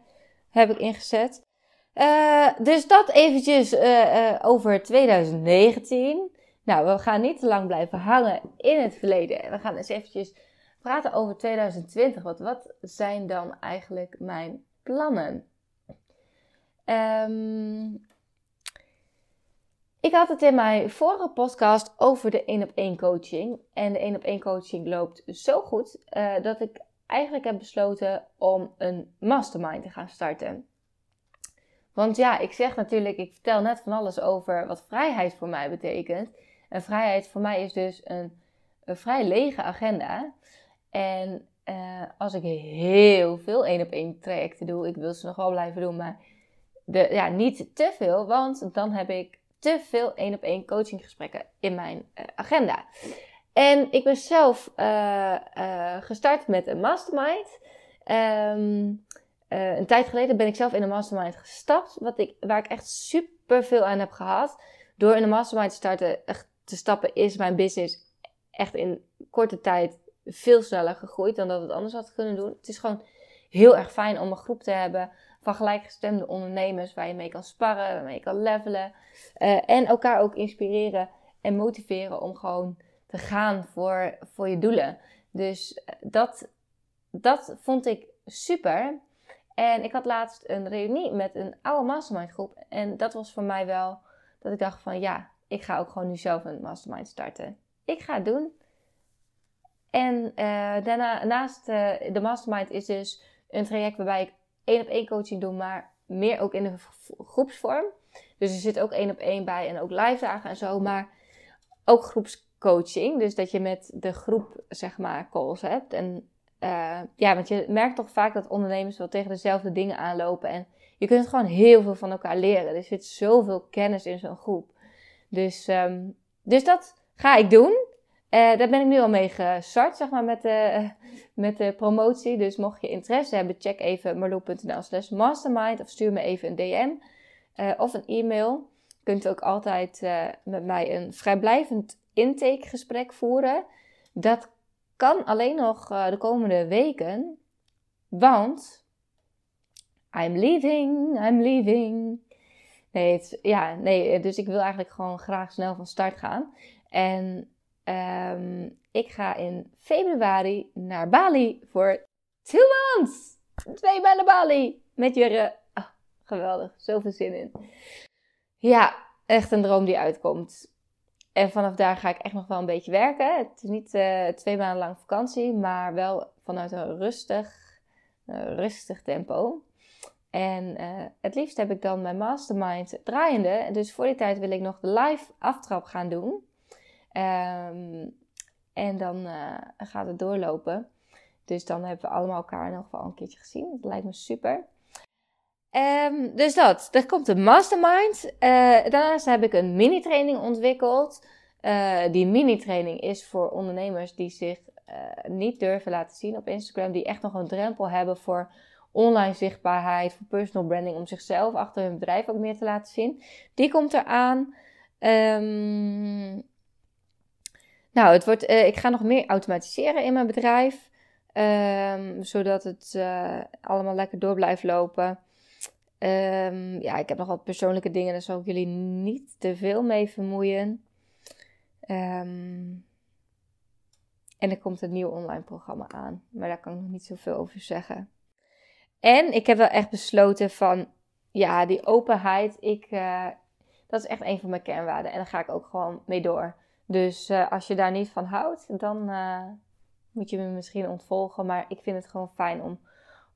heb 0.50 0.70
ik 0.70 0.78
ingezet. 0.78 1.43
Uh, 1.94 2.48
dus 2.58 2.86
dat 2.86 3.10
eventjes 3.10 3.72
uh, 3.72 4.30
uh, 4.30 4.38
over 4.42 4.82
2019. 4.82 6.30
Nou, 6.62 6.86
we 6.86 6.98
gaan 6.98 7.20
niet 7.20 7.38
te 7.38 7.46
lang 7.46 7.66
blijven 7.66 7.98
hangen 7.98 8.40
in 8.56 8.80
het 8.80 8.94
verleden. 8.94 9.50
We 9.50 9.58
gaan 9.58 9.76
eens 9.76 9.88
eventjes 9.88 10.34
praten 10.82 11.12
over 11.12 11.36
2020. 11.36 12.22
Wat, 12.22 12.38
wat 12.38 12.74
zijn 12.80 13.26
dan 13.26 13.60
eigenlijk 13.60 14.16
mijn 14.18 14.64
plannen? 14.82 15.48
Um, 16.84 18.06
ik 20.00 20.12
had 20.12 20.28
het 20.28 20.42
in 20.42 20.54
mijn 20.54 20.90
vorige 20.90 21.28
podcast 21.28 21.94
over 21.96 22.30
de 22.30 22.44
1 22.44 22.62
op 22.62 22.70
1 22.74 22.96
coaching. 22.96 23.60
En 23.72 23.92
de 23.92 23.98
1 23.98 24.16
op 24.16 24.24
1 24.24 24.40
coaching 24.40 24.86
loopt 24.86 25.22
zo 25.26 25.60
goed 25.60 25.98
dat 26.42 26.60
ik 26.60 26.80
eigenlijk 27.06 27.44
heb 27.44 27.58
besloten 27.58 28.26
om 28.38 28.74
een 28.78 29.14
mastermind 29.18 29.82
te 29.82 29.90
gaan 29.90 30.08
starten. 30.08 30.68
Want 31.94 32.16
ja, 32.16 32.38
ik 32.38 32.52
zeg 32.52 32.76
natuurlijk, 32.76 33.16
ik 33.16 33.32
vertel 33.32 33.60
net 33.60 33.80
van 33.80 33.92
alles 33.92 34.20
over 34.20 34.66
wat 34.66 34.84
vrijheid 34.88 35.34
voor 35.34 35.48
mij 35.48 35.70
betekent. 35.70 36.28
En 36.68 36.82
vrijheid 36.82 37.28
voor 37.28 37.40
mij 37.40 37.62
is 37.62 37.72
dus 37.72 38.00
een, 38.04 38.40
een 38.84 38.96
vrij 38.96 39.24
lege 39.24 39.62
agenda. 39.62 40.32
En 40.90 41.48
uh, 41.64 42.02
als 42.18 42.34
ik 42.34 42.42
heel 42.42 43.38
veel 43.38 43.66
één 43.66 43.80
op 43.80 43.90
één 43.90 44.20
trajecten 44.20 44.66
doe, 44.66 44.88
ik 44.88 44.96
wil 44.96 45.14
ze 45.14 45.26
nog 45.26 45.36
wel 45.36 45.50
blijven 45.50 45.80
doen, 45.80 45.96
maar 45.96 46.16
de, 46.84 47.08
ja, 47.10 47.28
niet 47.28 47.76
te 47.76 47.92
veel, 47.98 48.26
want 48.26 48.74
dan 48.74 48.92
heb 48.92 49.10
ik 49.10 49.38
te 49.58 49.80
veel 49.88 50.14
één 50.14 50.34
op 50.34 50.42
één 50.42 50.66
coachinggesprekken 50.66 51.46
in 51.60 51.74
mijn 51.74 51.96
uh, 51.96 52.24
agenda. 52.34 52.84
En 53.52 53.92
ik 53.92 54.04
ben 54.04 54.16
zelf 54.16 54.72
uh, 54.76 55.36
gestart 56.00 56.46
met 56.46 56.66
een 56.66 56.80
mastermind. 56.80 57.58
Um, 58.06 59.06
een 59.54 59.86
tijd 59.86 60.06
geleden 60.06 60.36
ben 60.36 60.46
ik 60.46 60.56
zelf 60.56 60.72
in 60.72 60.82
een 60.82 60.88
mastermind 60.88 61.36
gestapt, 61.36 61.96
wat 62.00 62.18
ik, 62.18 62.34
waar 62.40 62.58
ik 62.58 62.66
echt 62.66 62.88
super 62.88 63.64
veel 63.64 63.84
aan 63.84 63.98
heb 63.98 64.10
gehad. 64.10 64.62
Door 64.96 65.16
in 65.16 65.22
een 65.22 65.28
mastermind 65.28 65.70
te 65.70 65.76
starten, 65.76 66.26
echt 66.26 66.48
te 66.64 66.76
stappen, 66.76 67.14
is 67.14 67.36
mijn 67.36 67.56
business 67.56 67.98
echt 68.50 68.74
in 68.74 69.04
korte 69.30 69.60
tijd 69.60 69.98
veel 70.24 70.62
sneller 70.62 70.94
gegroeid 70.94 71.36
dan 71.36 71.48
dat 71.48 71.62
het 71.62 71.70
anders 71.70 71.92
had 71.92 72.14
kunnen 72.14 72.36
doen. 72.36 72.48
Het 72.48 72.68
is 72.68 72.78
gewoon 72.78 73.02
heel 73.50 73.76
erg 73.76 73.92
fijn 73.92 74.20
om 74.20 74.30
een 74.30 74.36
groep 74.36 74.62
te 74.62 74.70
hebben 74.70 75.10
van 75.40 75.54
gelijkgestemde 75.54 76.26
ondernemers 76.26 76.94
waar 76.94 77.08
je 77.08 77.14
mee 77.14 77.28
kan 77.28 77.44
sparren, 77.44 77.94
waarmee 77.94 78.14
je 78.14 78.20
kan 78.20 78.42
levelen. 78.42 78.92
Uh, 79.38 79.70
en 79.70 79.86
elkaar 79.86 80.20
ook 80.20 80.34
inspireren 80.34 81.08
en 81.40 81.56
motiveren 81.56 82.20
om 82.20 82.36
gewoon 82.36 82.76
te 83.06 83.18
gaan 83.18 83.64
voor, 83.64 84.18
voor 84.34 84.48
je 84.48 84.58
doelen. 84.58 84.98
Dus 85.30 85.74
eh, 85.74 85.94
dat, 86.00 86.48
dat 87.10 87.56
vond 87.60 87.86
ik 87.86 88.06
super. 88.26 89.00
En 89.54 89.84
ik 89.84 89.92
had 89.92 90.04
laatst 90.04 90.42
een 90.46 90.68
reunie 90.68 91.12
met 91.12 91.34
een 91.34 91.54
oude 91.62 91.86
mastermind 91.86 92.30
groep. 92.30 92.64
En 92.68 92.96
dat 92.96 93.12
was 93.12 93.32
voor 93.32 93.42
mij 93.42 93.66
wel 93.66 93.98
dat 94.38 94.52
ik 94.52 94.58
dacht 94.58 94.82
van 94.82 95.00
ja, 95.00 95.30
ik 95.46 95.62
ga 95.62 95.78
ook 95.78 95.88
gewoon 95.88 96.08
nu 96.08 96.16
zelf 96.16 96.44
een 96.44 96.60
mastermind 96.60 97.08
starten. 97.08 97.58
Ik 97.84 98.00
ga 98.00 98.14
het 98.14 98.24
doen. 98.24 98.52
En 99.90 100.32
uh, 100.36 101.24
naast 101.24 101.68
uh, 101.68 101.90
de 102.12 102.20
mastermind 102.20 102.70
is 102.70 102.86
dus 102.86 103.22
een 103.50 103.64
traject 103.64 103.96
waarbij 103.96 104.22
ik 104.22 104.32
één 104.64 104.80
op 104.80 104.86
één 104.86 105.06
coaching 105.06 105.40
doe, 105.40 105.52
maar 105.52 105.92
meer 106.06 106.40
ook 106.40 106.54
in 106.54 106.64
een 106.64 106.78
groepsvorm. 107.18 107.84
Dus 108.38 108.50
er 108.50 108.60
zit 108.60 108.80
ook 108.80 108.92
één 108.92 109.10
op 109.10 109.18
één 109.18 109.44
bij 109.44 109.68
en 109.68 109.80
ook 109.80 109.90
live 109.90 110.20
dagen 110.20 110.50
en 110.50 110.56
zo, 110.56 110.80
maar 110.80 111.08
ook 111.84 112.04
groepscoaching. 112.04 113.18
Dus 113.18 113.34
dat 113.34 113.50
je 113.50 113.60
met 113.60 113.90
de 113.94 114.12
groep, 114.12 114.62
zeg 114.68 114.98
maar, 114.98 115.28
calls 115.30 115.60
hebt. 115.60 115.92
En 115.92 116.28
uh, 116.64 117.00
ja, 117.16 117.34
want 117.34 117.48
je 117.48 117.64
merkt 117.68 117.96
toch 117.96 118.10
vaak 118.10 118.34
dat 118.34 118.48
ondernemers 118.48 118.98
wel 118.98 119.08
tegen 119.08 119.30
dezelfde 119.30 119.72
dingen 119.72 119.98
aanlopen. 119.98 120.48
En 120.48 120.66
je 120.98 121.06
kunt 121.06 121.28
gewoon 121.28 121.44
heel 121.44 121.82
veel 121.82 121.94
van 121.94 122.10
elkaar 122.10 122.36
leren. 122.36 122.76
Er 122.76 122.82
zit 122.82 123.04
zoveel 123.04 123.60
kennis 123.60 124.06
in 124.06 124.18
zo'n 124.18 124.36
groep. 124.36 124.70
Dus, 125.28 125.68
um, 125.68 126.16
dus 126.42 126.64
dat 126.64 126.94
ga 127.14 127.36
ik 127.36 127.50
doen. 127.50 127.86
Uh, 128.30 128.56
daar 128.56 128.68
ben 128.68 128.80
ik 128.80 128.86
nu 128.86 129.00
al 129.00 129.08
mee 129.08 129.28
gestart, 129.28 129.96
zeg 129.96 130.10
maar, 130.10 130.24
met 130.24 130.42
de, 130.42 130.90
met 131.34 131.56
de 131.56 131.72
promotie. 131.72 132.38
Dus 132.38 132.56
mocht 132.56 132.80
je 132.80 132.88
interesse 132.88 133.36
hebben, 133.36 133.56
check 133.58 133.80
even 133.80 134.18
marloe.nl 134.18 134.82
slash 134.82 135.08
mastermind. 135.08 135.80
Of 135.80 135.88
stuur 135.88 136.12
me 136.12 136.20
even 136.20 136.48
een 136.48 136.56
DM 136.56 136.90
uh, 137.62 137.72
of 137.76 137.94
een 137.94 138.06
e-mail. 138.06 138.68
Je 138.88 139.12
kunt 139.12 139.28
ook 139.28 139.40
altijd 139.40 140.00
met 140.44 140.64
mij 140.64 140.96
een 140.96 141.12
vrijblijvend 141.12 142.00
intakegesprek 142.12 143.12
voeren. 143.12 143.64
Dat 144.12 144.53
kan 144.96 145.24
alleen 145.24 145.56
nog 145.56 145.86
de 145.86 146.16
komende 146.18 146.66
weken. 146.66 147.38
Want 148.08 148.84
I'm 150.12 150.36
leaving, 150.36 151.20
I'm 151.26 151.40
leaving. 151.40 152.18
Nee, 152.90 153.22
ja, 153.42 153.74
nee, 153.74 154.20
dus 154.20 154.38
ik 154.38 154.46
wil 154.46 154.58
eigenlijk 154.58 154.90
gewoon 154.90 155.18
graag 155.18 155.52
snel 155.52 155.74
van 155.74 155.86
start 155.86 156.18
gaan. 156.18 156.54
En 156.88 157.50
um, 157.84 158.78
ik 158.90 159.12
ga 159.12 159.34
in 159.34 159.72
februari 159.78 160.70
naar 160.74 161.08
Bali 161.08 161.60
voor 161.70 162.06
two 162.42 162.66
months. 162.96 163.38
Twee 163.74 164.00
maanden 164.00 164.24
Bali. 164.24 164.82
Met 164.94 165.14
Jurre. 165.14 165.56
Oh, 165.74 165.84
geweldig. 166.24 166.74
Zoveel 166.76 167.12
zin 167.12 167.34
in. 167.34 167.52
Ja, 168.58 168.94
echt 169.26 169.52
een 169.52 169.62
droom 169.62 169.84
die 169.84 169.98
uitkomt. 169.98 170.73
En 171.34 171.50
vanaf 171.50 171.74
daar 171.74 171.96
ga 171.96 172.08
ik 172.08 172.18
echt 172.18 172.34
nog 172.34 172.46
wel 172.46 172.58
een 172.58 172.66
beetje 172.66 172.90
werken. 172.90 173.36
Het 173.36 173.62
is 173.62 173.68
niet 173.68 173.94
uh, 173.94 174.28
twee 174.28 174.56
maanden 174.56 174.78
lang 174.78 174.98
vakantie, 174.98 175.54
maar 175.54 175.94
wel 175.94 176.30
vanuit 176.44 176.72
een 176.72 176.96
rustig, 176.98 177.78
uh, 178.26 178.42
rustig 178.42 179.02
tempo. 179.02 179.62
En 180.30 180.80
uh, 180.80 181.04
het 181.20 181.34
liefst 181.34 181.56
heb 181.56 181.70
ik 181.70 181.82
dan 181.82 182.02
mijn 182.02 182.16
mastermind 182.16 182.98
draaiende. 183.04 183.68
Dus 183.72 183.92
voor 183.92 184.04
die 184.04 184.14
tijd 184.14 184.38
wil 184.38 184.50
ik 184.50 184.60
nog 184.60 184.80
de 184.80 184.88
live 184.88 185.32
aftrap 185.38 185.84
gaan 185.84 186.08
doen. 186.08 186.46
Um, 187.12 188.16
en 188.72 188.96
dan 188.96 189.26
gaat 189.76 190.06
het 190.06 190.18
doorlopen. 190.18 190.88
Dus 191.44 191.64
dan 191.64 191.84
hebben 191.84 192.10
we 192.10 192.16
allemaal 192.16 192.36
elkaar 192.36 192.72
nog 192.72 192.90
wel 192.90 193.00
een 193.00 193.14
keertje 193.14 193.38
gezien. 193.38 193.78
Dat 193.80 193.90
lijkt 193.90 194.04
me 194.04 194.12
super. 194.12 194.64
Um, 195.76 196.36
dus 196.36 196.54
dat. 196.54 196.88
Er 196.92 197.06
komt 197.06 197.28
een 197.28 197.42
mastermind. 197.42 198.24
Uh, 198.24 198.30
daarnaast 198.84 199.24
heb 199.24 199.42
ik 199.42 199.52
een 199.52 199.76
mini-training 199.76 200.38
ontwikkeld. 200.38 201.26
Uh, 201.62 201.98
die 202.10 202.26
mini-training 202.26 203.00
is 203.00 203.26
voor 203.26 203.50
ondernemers 203.50 204.14
die 204.14 204.30
zich 204.30 204.58
niet 205.28 205.60
durven 205.60 205.90
laten 205.90 206.16
zien 206.16 206.36
op 206.36 206.48
Instagram. 206.48 206.92
Die 206.92 207.04
echt 207.04 207.22
nog 207.22 207.34
een 207.34 207.48
drempel 207.48 207.90
hebben 207.90 208.16
voor 208.16 208.50
online 208.92 209.34
zichtbaarheid, 209.34 210.12
voor 210.12 210.26
personal 210.26 210.68
branding. 210.68 210.96
Om 210.96 211.06
zichzelf 211.06 211.54
achter 211.54 211.82
hun 211.82 211.98
bedrijf 211.98 212.28
ook 212.28 212.38
meer 212.38 212.56
te 212.56 212.64
laten 212.64 212.92
zien. 212.92 213.22
Die 213.54 213.70
komt 213.70 213.94
eraan. 213.94 214.54
Um, 214.98 216.42
nou, 217.90 218.12
het 218.12 218.24
wordt, 218.24 218.50
ik 218.50 218.76
ga 218.76 218.88
nog 218.88 219.02
meer 219.02 219.26
automatiseren 219.26 220.04
in 220.04 220.12
mijn 220.12 220.26
bedrijf. 220.26 220.90
Um, 221.32 222.24
zodat 222.24 222.64
het 222.64 222.98
allemaal 223.60 223.94
lekker 223.94 224.18
door 224.18 224.34
blijft 224.34 224.62
lopen. 224.62 225.18
Um, 226.04 226.82
ja, 226.82 226.96
ik 226.96 227.08
heb 227.08 227.18
nog 227.18 227.26
wat 227.26 227.44
persoonlijke 227.44 227.90
dingen, 227.90 228.12
daar 228.12 228.22
zal 228.22 228.40
ik 228.40 228.46
jullie 228.46 228.66
niet 228.66 229.36
te 229.38 229.56
veel 229.56 229.82
mee 229.82 230.08
vermoeien. 230.08 230.84
Um, 231.88 232.86
en 234.38 234.50
er 234.50 234.58
komt 234.58 234.82
een 234.82 234.92
nieuw 234.92 235.08
online 235.08 235.42
programma 235.42 235.88
aan, 235.88 236.22
maar 236.28 236.48
daar 236.48 236.60
kan 236.60 236.74
ik 236.74 236.80
nog 236.80 236.90
niet 236.90 237.04
zoveel 237.04 237.36
over 237.36 237.60
zeggen. 237.60 238.10
En 239.00 239.32
ik 239.32 239.46
heb 239.46 239.56
wel 239.56 239.66
echt 239.66 239.90
besloten 239.90 240.50
van, 240.50 240.88
ja, 241.30 241.66
die 241.66 241.86
openheid, 241.86 242.56
ik, 242.60 242.90
uh, 242.90 243.28
dat 243.86 244.00
is 244.00 244.06
echt 244.06 244.22
een 244.22 244.38
van 244.38 244.50
mijn 244.50 244.62
kernwaarden. 244.62 245.10
En 245.10 245.16
daar 245.16 245.26
ga 245.26 245.40
ik 245.40 245.50
ook 245.50 245.66
gewoon 245.66 246.02
mee 246.06 246.20
door. 246.20 246.54
Dus 246.86 247.30
uh, 247.30 247.50
als 247.50 247.66
je 247.66 247.74
daar 247.74 247.90
niet 247.90 248.08
van 248.08 248.24
houdt, 248.24 248.78
dan 248.78 249.10
uh, 249.10 249.44
moet 250.10 250.30
je 250.30 250.38
me 250.38 250.48
misschien 250.48 250.88
ontvolgen. 250.88 251.46
Maar 251.46 251.64
ik 251.68 251.78
vind 251.82 251.96
het 251.96 252.06
gewoon 252.06 252.30
fijn 252.34 252.62
om 252.62 252.78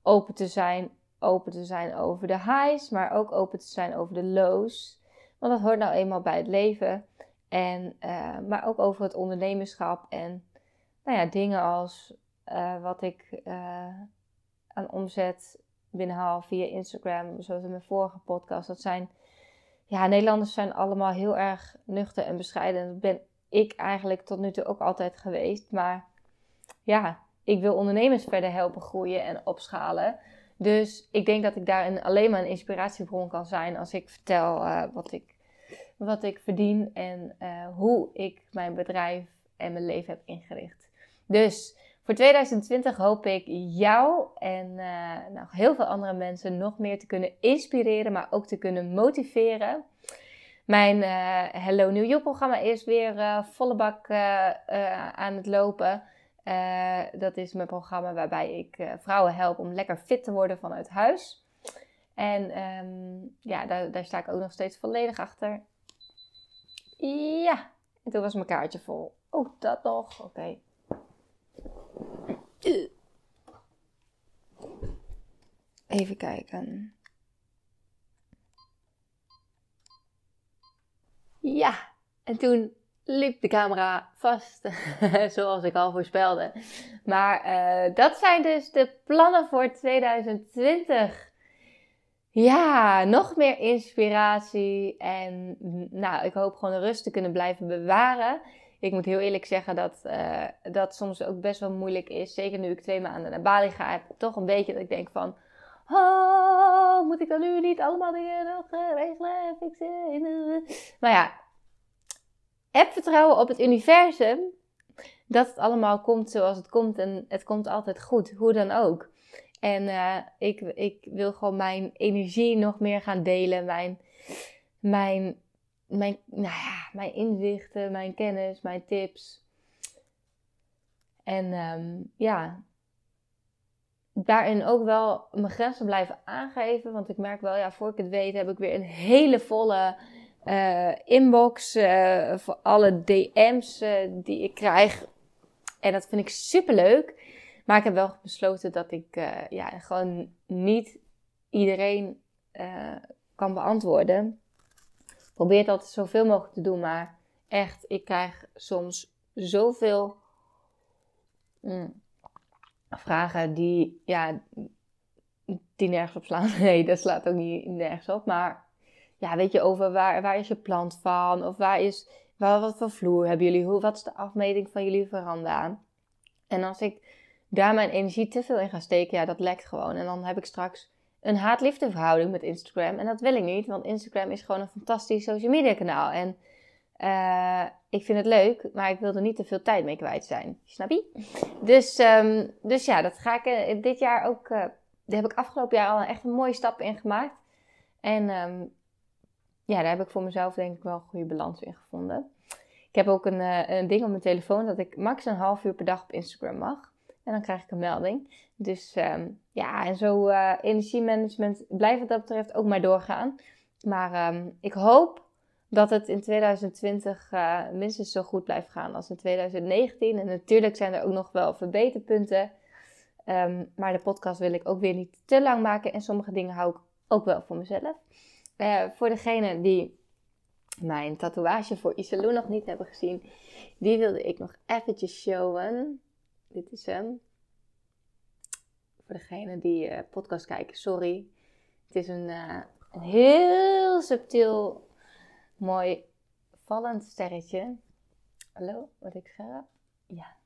open 0.02 0.35
te 0.35 0.46
zijn. 0.46 0.90
Open 1.18 1.52
te 1.52 1.64
zijn 1.64 1.94
over 1.94 2.26
de 2.26 2.38
highs, 2.38 2.90
maar 2.90 3.11
ook 3.12 3.33
open 3.33 3.59
te 3.59 3.66
zijn 3.66 3.96
over 3.96 4.14
de 4.14 4.24
lows. 4.24 5.00
Want 5.38 5.52
dat 5.52 5.62
hoort 5.62 5.78
nou 5.78 5.92
eenmaal 5.92 6.20
bij 6.20 6.37
het 6.37 6.46
leven. 6.46 7.07
En, 7.48 7.96
uh, 8.00 8.38
maar 8.38 8.66
ook 8.66 8.78
over 8.78 9.02
het 9.02 9.14
ondernemerschap. 9.14 10.07
En 10.09 10.44
nou 11.04 11.18
ja, 11.18 11.26
dingen 11.26 11.62
als 11.62 12.14
wat 12.83 13.02
ik 13.02 13.42
aan 14.68 14.90
omzet 14.90 15.61
binnenhaal 15.90 16.42
via 16.42 16.64
Instagram. 16.64 17.42
Zoals 17.42 17.62
in 17.62 17.70
mijn 17.70 17.83
vorige 17.83 18.18
podcast. 18.18 18.68
Dat 18.68 18.81
zijn 18.81 19.11
ja, 19.88 20.07
Nederlanders 20.07 20.52
zijn 20.52 20.74
allemaal 20.74 21.12
heel 21.12 21.37
erg 21.37 21.76
nuchter 21.85 22.24
en 22.24 22.37
bescheiden. 22.37 22.88
Dat 22.88 23.00
ben 23.00 23.20
ik 23.48 23.72
eigenlijk 23.72 24.20
tot 24.22 24.38
nu 24.38 24.50
toe 24.50 24.64
ook 24.64 24.81
altijd 24.81 25.16
geweest. 25.16 25.72
Maar 25.72 26.07
ja, 26.83 27.18
ik 27.44 27.61
wil 27.61 27.74
ondernemers 27.74 28.24
verder 28.24 28.52
helpen 28.52 28.81
groeien 28.81 29.24
en 29.24 29.46
opschalen. 29.46 30.18
Dus 30.61 31.09
ik 31.11 31.27
denk 31.27 31.42
dat 31.42 31.57
ik 31.57 31.66
daarin 31.66 32.03
alleen 32.03 32.31
maar 32.31 32.40
een 32.40 32.49
inspiratiebron 32.49 33.29
kan 33.29 33.44
zijn 33.44 33.77
als 33.77 33.94
ik 33.94 34.09
vertel 34.09 34.57
uh, 34.57 34.83
wat, 34.92 35.12
ik, 35.12 35.35
wat 35.97 36.23
ik 36.23 36.38
verdien 36.38 36.90
en 36.94 37.37
uh, 37.42 37.66
hoe 37.77 38.09
ik 38.12 38.42
mijn 38.53 38.75
bedrijf 38.75 39.25
en 39.57 39.73
mijn 39.73 39.87
leven 39.87 40.12
heb 40.12 40.23
ingericht. 40.25 40.88
Dus 41.27 41.77
Voor 42.05 42.14
2020 42.14 42.97
hoop 42.97 43.27
ik 43.27 43.42
jou 43.77 44.27
en 44.38 44.71
uh, 44.77 45.42
heel 45.51 45.75
veel 45.75 45.85
andere 45.85 46.12
mensen 46.12 46.59
nog 46.59 46.79
meer 46.79 46.99
te 46.99 47.07
kunnen 47.07 47.33
inspireren, 47.40 48.12
maar 48.12 48.27
ook 48.31 48.47
te 48.47 48.57
kunnen 48.57 48.94
motiveren. 48.94 49.85
Mijn 50.64 51.03
Hello 51.62 51.90
New 51.90 52.05
You 52.05 52.23
programma 52.23 52.57
is 52.57 52.85
weer 52.85 53.44
volle 53.53 53.75
bak 53.75 54.11
aan 55.14 55.35
het 55.35 55.47
lopen. 55.47 56.03
Dat 57.18 57.37
is 57.37 57.52
mijn 57.52 57.66
programma 57.66 58.12
waarbij 58.12 58.58
ik 58.58 58.96
vrouwen 58.98 59.34
help 59.34 59.58
om 59.58 59.72
lekker 59.72 59.96
fit 59.96 60.24
te 60.24 60.32
worden 60.32 60.58
vanuit 60.58 60.88
huis. 60.88 61.46
En 62.14 62.62
um, 62.62 63.37
ja, 63.40 63.66
daar, 63.66 63.90
daar 63.90 64.04
sta 64.04 64.18
ik 64.18 64.28
ook 64.28 64.40
nog 64.40 64.52
steeds 64.52 64.78
volledig 64.78 65.18
achter. 65.18 65.62
Ja, 67.44 67.70
en 68.04 68.11
toen 68.11 68.22
was 68.22 68.34
mijn 68.34 68.46
kaartje 68.46 68.78
vol. 68.78 69.14
Oh, 69.30 69.48
dat 69.58 69.82
nog. 69.82 70.22
Oké. 70.24 70.58
Even 75.87 76.16
kijken. 76.16 76.94
Ja, 81.38 81.92
en 82.24 82.38
toen 82.38 82.72
liep 83.09 83.40
de 83.40 83.49
camera 83.49 84.09
vast, 84.14 84.68
zoals 85.37 85.64
ik 85.64 85.75
al 85.75 85.92
voorspelde. 85.92 86.53
Maar 87.05 87.47
uh, 87.47 87.94
dat 87.94 88.16
zijn 88.16 88.42
dus 88.42 88.71
de 88.71 88.90
plannen 89.05 89.47
voor 89.49 89.73
2020. 89.73 91.31
Ja, 92.31 93.05
nog 93.05 93.37
meer 93.37 93.59
inspiratie 93.59 94.97
en 94.97 95.57
nou, 95.90 96.25
ik 96.25 96.33
hoop 96.33 96.55
gewoon 96.55 96.81
de 96.81 96.87
rust 96.87 97.03
te 97.03 97.11
kunnen 97.11 97.33
blijven 97.33 97.66
bewaren 97.66 98.40
ik 98.81 98.92
moet 98.92 99.05
heel 99.05 99.18
eerlijk 99.18 99.44
zeggen 99.44 99.77
dat 99.77 100.03
uh, 100.07 100.44
dat 100.62 100.94
soms 100.94 101.23
ook 101.23 101.40
best 101.40 101.61
wel 101.61 101.71
moeilijk 101.71 102.09
is. 102.09 102.35
Zeker 102.35 102.59
nu 102.59 102.71
ik 102.71 102.81
twee 102.81 103.01
maanden 103.01 103.31
naar 103.31 103.42
Bali 103.42 103.71
ga, 103.71 103.90
heb 103.90 104.03
toch 104.16 104.37
een 104.37 104.47
beetje 104.47 104.73
dat 104.73 104.83
ik 104.83 104.88
denk 104.88 105.11
van... 105.11 105.35
Oh, 105.90 107.07
moet 107.07 107.21
ik 107.21 107.29
dan 107.29 107.40
nu 107.40 107.61
niet 107.61 107.81
allemaal 107.81 108.12
dingen 108.12 108.47
nog 108.47 108.64
uh, 108.71 108.94
regelen, 108.94 109.57
fixen? 109.61 110.64
Maar 111.01 111.11
ja, 111.11 111.33
heb 112.70 112.92
vertrouwen 112.92 113.38
op 113.38 113.48
het 113.48 113.61
universum 113.61 114.38
dat 115.26 115.46
het 115.46 115.59
allemaal 115.59 116.00
komt 116.00 116.31
zoals 116.31 116.57
het 116.57 116.68
komt 116.68 116.98
en 116.98 117.24
het 117.28 117.44
komt 117.44 117.66
altijd 117.66 118.02
goed, 118.02 118.31
hoe 118.31 118.52
dan 118.52 118.70
ook. 118.70 119.11
En 119.61 119.83
uh, 119.83 120.16
ik, 120.38 120.61
ik 120.61 121.09
wil 121.11 121.33
gewoon 121.33 121.57
mijn 121.57 121.90
energie 121.92 122.57
nog 122.57 122.81
meer 122.81 123.02
gaan 123.02 123.22
delen, 123.22 123.64
mijn, 123.64 123.98
mijn 124.78 125.37
mijn, 125.88 126.18
nou 126.24 126.54
ja, 126.54 126.88
mijn 126.92 127.14
inzichten, 127.14 127.92
mijn 127.92 128.14
kennis, 128.14 128.61
mijn 128.61 128.85
tips. 128.87 129.46
En 131.24 131.52
um, 131.52 132.12
ja, 132.16 132.62
daarin 134.12 134.64
ook 134.64 134.85
wel 134.85 135.26
mijn 135.33 135.50
grenzen 135.50 135.87
blijven 135.87 136.18
aangeven. 136.24 136.92
Want 136.92 137.09
ik 137.09 137.16
merk 137.16 137.40
wel, 137.40 137.57
ja, 137.57 137.72
voor 137.72 137.88
ik 137.88 137.96
het 137.96 138.09
weet 138.09 138.35
heb 138.35 138.48
ik 138.48 138.59
weer 138.59 138.74
een 138.74 138.83
hele 138.83 139.40
volle 139.40 139.96
uh, 140.48 140.92
inbox 141.04 141.76
uh, 141.76 142.38
voor 142.38 142.58
alle 142.62 143.04
DM's 143.04 143.82
uh, 143.82 143.90
die 144.11 144.42
ik 144.42 144.54
krijg. 144.54 145.04
En 145.80 145.92
dat 145.92 146.06
vind 146.08 146.20
ik 146.20 146.28
super 146.28 146.74
leuk. 146.74 147.14
Maar 147.64 147.78
ik 147.78 147.84
heb 147.84 147.94
wel 147.94 148.16
besloten 148.22 148.72
dat 148.72 148.92
ik 148.92 149.06
ja, 149.50 149.68
gewoon 149.68 150.32
niet 150.46 150.98
iedereen 151.50 152.20
kan 153.34 153.54
beantwoorden 153.54 154.40
probeer 155.38 155.58
het 155.58 155.68
altijd 155.68 155.90
zoveel 155.90 156.24
mogelijk 156.26 156.52
te 156.52 156.61
doen. 156.61 156.80
Maar 156.80 157.18
echt, 157.48 157.84
ik 157.88 158.04
krijg 158.04 158.44
soms 158.54 159.12
zoveel 159.34 160.16
mm, 161.61 162.00
vragen 162.90 163.54
die, 163.54 164.02
ja, 164.04 164.40
die 165.76 165.88
nergens 165.88 166.16
op 166.16 166.24
slaan. 166.24 166.50
Nee, 166.61 166.84
dat 166.84 166.98
slaat 166.98 167.28
ook 167.28 167.34
niet 167.34 167.66
nergens 167.66 168.08
op. 168.08 168.26
Maar 168.26 168.64
ja, 169.18 169.37
weet 169.37 169.52
je, 169.52 169.61
over 169.61 169.92
waar, 169.92 170.22
waar 170.22 170.38
is 170.38 170.48
je 170.48 170.54
plant 170.54 170.98
van? 171.02 171.46
Of 171.46 171.57
waar 171.57 171.81
is, 171.81 172.09
waar, 172.37 172.61
wat 172.61 172.76
voor 172.76 172.90
vloer 172.90 173.26
hebben 173.26 173.46
jullie? 173.46 173.64
Hoe, 173.64 173.81
wat 173.81 173.96
is 173.96 174.02
de 174.02 174.14
afmeting 174.14 174.68
van 174.70 174.85
jullie 174.85 175.09
veranda? 175.09 175.78
En 176.46 176.64
als 176.64 176.81
ik 176.81 177.07
daar 177.48 177.74
mijn 177.74 177.90
energie 177.90 178.28
te 178.28 178.42
veel 178.42 178.59
in 178.59 178.68
ga 178.68 178.81
steken, 178.81 179.18
ja, 179.18 179.24
dat 179.24 179.40
lekt 179.40 179.66
gewoon. 179.66 179.94
En 179.96 180.04
dan 180.04 180.24
heb 180.24 180.37
ik 180.37 180.44
straks 180.44 180.92
een 181.20 181.37
haat-liefde 181.37 181.90
verhouding 181.90 182.31
met 182.31 182.42
Instagram. 182.42 182.98
En 182.98 183.07
dat 183.07 183.20
wil 183.20 183.35
ik 183.35 183.42
niet, 183.42 183.66
want 183.66 183.85
Instagram 183.85 184.31
is 184.31 184.42
gewoon 184.42 184.61
een 184.61 184.68
fantastisch 184.68 185.24
social 185.24 185.50
media 185.50 185.74
kanaal. 185.74 186.11
En 186.11 186.37
uh, 186.98 187.64
ik 187.88 188.04
vind 188.04 188.18
het 188.18 188.26
leuk, 188.26 188.68
maar 188.74 188.90
ik 188.90 188.98
wil 188.98 189.14
er 189.14 189.20
niet 189.20 189.37
te 189.37 189.44
veel 189.44 189.62
tijd 189.62 189.85
mee 189.85 189.96
kwijt 189.96 190.24
zijn. 190.24 190.59
Snap 190.64 190.90
je? 190.90 191.04
Dus, 191.61 191.98
um, 191.98 192.54
dus 192.62 192.85
ja, 192.85 193.02
dat 193.02 193.18
ga 193.18 193.44
ik 193.44 193.76
uh, 193.76 193.83
dit 193.83 193.98
jaar 193.98 194.24
ook. 194.24 194.48
Uh, 194.48 194.59
daar 195.04 195.22
heb 195.22 195.31
ik 195.31 195.38
afgelopen 195.38 195.78
jaar 195.78 195.88
al 195.88 196.00
echt 196.00 196.24
een 196.24 196.31
mooie 196.31 196.52
stap 196.52 196.81
in 196.81 196.98
gemaakt. 196.98 197.35
En 198.00 198.31
um, 198.31 198.72
ja, 199.68 199.83
daar 199.83 199.96
heb 199.96 200.00
ik 200.00 200.11
voor 200.11 200.22
mezelf 200.22 200.54
denk 200.54 200.76
ik 200.76 200.83
wel 200.83 200.94
een 200.94 201.00
goede 201.00 201.26
balans 201.26 201.61
in 201.61 201.74
gevonden. 201.74 202.31
Ik 202.88 202.94
heb 202.94 203.09
ook 203.09 203.26
een, 203.26 203.40
een 203.72 203.87
ding 203.87 204.02
op 204.02 204.09
mijn 204.09 204.20
telefoon 204.20 204.66
dat 204.66 204.78
ik 204.78 204.96
max 204.96 205.24
een 205.24 205.35
half 205.35 205.64
uur 205.64 205.74
per 205.74 205.85
dag 205.85 206.02
op 206.02 206.12
Instagram 206.12 206.59
mag. 206.59 206.92
En 207.24 207.33
dan 207.33 207.42
krijg 207.42 207.62
ik 207.62 207.70
een 207.70 207.78
melding. 207.78 208.46
Dus 208.57 208.96
um, 208.96 209.40
ja, 209.52 209.85
en 209.85 209.96
zo 209.96 210.28
uh, 210.28 210.52
energiemanagement 210.61 211.64
blijft 211.68 211.98
wat 211.98 212.09
dat 212.09 212.20
betreft 212.20 212.54
ook 212.54 212.66
maar 212.66 212.81
doorgaan. 212.81 213.37
Maar 213.83 214.35
um, 214.35 214.57
ik 214.61 214.72
hoop 214.72 215.22
dat 215.68 215.90
het 215.90 216.09
in 216.09 216.20
2020 216.20 217.33
uh, 217.33 217.59
eh, 217.59 217.72
minstens 217.72 218.12
zo 218.12 218.22
goed 218.22 218.44
blijft 218.44 218.70
gaan 218.70 218.94
als 218.94 219.11
in 219.11 219.16
2019. 219.16 220.18
En 220.18 220.26
natuurlijk 220.26 220.76
zijn 220.76 220.94
er 220.94 221.04
ook 221.04 221.12
nog 221.12 221.33
wel 221.33 221.54
verbeterpunten. 221.54 222.50
Um, 223.24 223.72
maar 223.76 223.92
de 223.92 223.98
podcast 223.98 224.38
wil 224.38 224.52
ik 224.52 224.68
ook 224.68 224.81
weer 224.81 224.94
niet 224.94 225.22
te 225.24 225.42
lang 225.42 225.62
maken. 225.62 225.92
En 225.92 226.00
sommige 226.00 226.33
dingen 226.33 226.54
hou 226.54 226.70
ik 226.70 226.81
ook 227.09 227.24
wel 227.24 227.42
voor 227.42 227.57
mezelf. 227.57 227.96
Uh, 228.59 228.85
voor 228.94 229.09
degene 229.09 229.61
die 229.61 229.99
mijn 230.81 231.16
tatoeage 231.16 231.77
voor 231.77 231.97
Isalou 231.97 232.33
nog 232.33 232.49
niet 232.49 232.66
hebben 232.66 232.87
gezien, 232.87 233.23
die 233.79 233.99
wilde 233.99 234.23
ik 234.23 234.38
nog 234.38 234.55
eventjes 234.66 235.21
showen. 235.21 236.01
Dit 236.49 236.73
is 236.73 236.87
hem. 236.87 237.21
Voor 239.07 239.14
degene 239.14 239.59
die 239.59 239.90
uh, 239.90 239.99
podcast 240.11 240.47
kijken, 240.47 240.77
sorry. 240.77 241.27
Het 241.87 241.97
is 241.97 242.09
een, 242.09 242.29
uh, 242.29 242.62
een 242.92 243.01
heel 243.01 244.03
subtiel, 244.03 244.88
mooi 245.57 246.05
vallend 246.64 247.05
sterretje. 247.05 247.77
Hallo, 248.53 248.88
wat 248.99 249.14
ik 249.14 249.29
scherp? 249.29 249.66
Ja. 250.07 250.37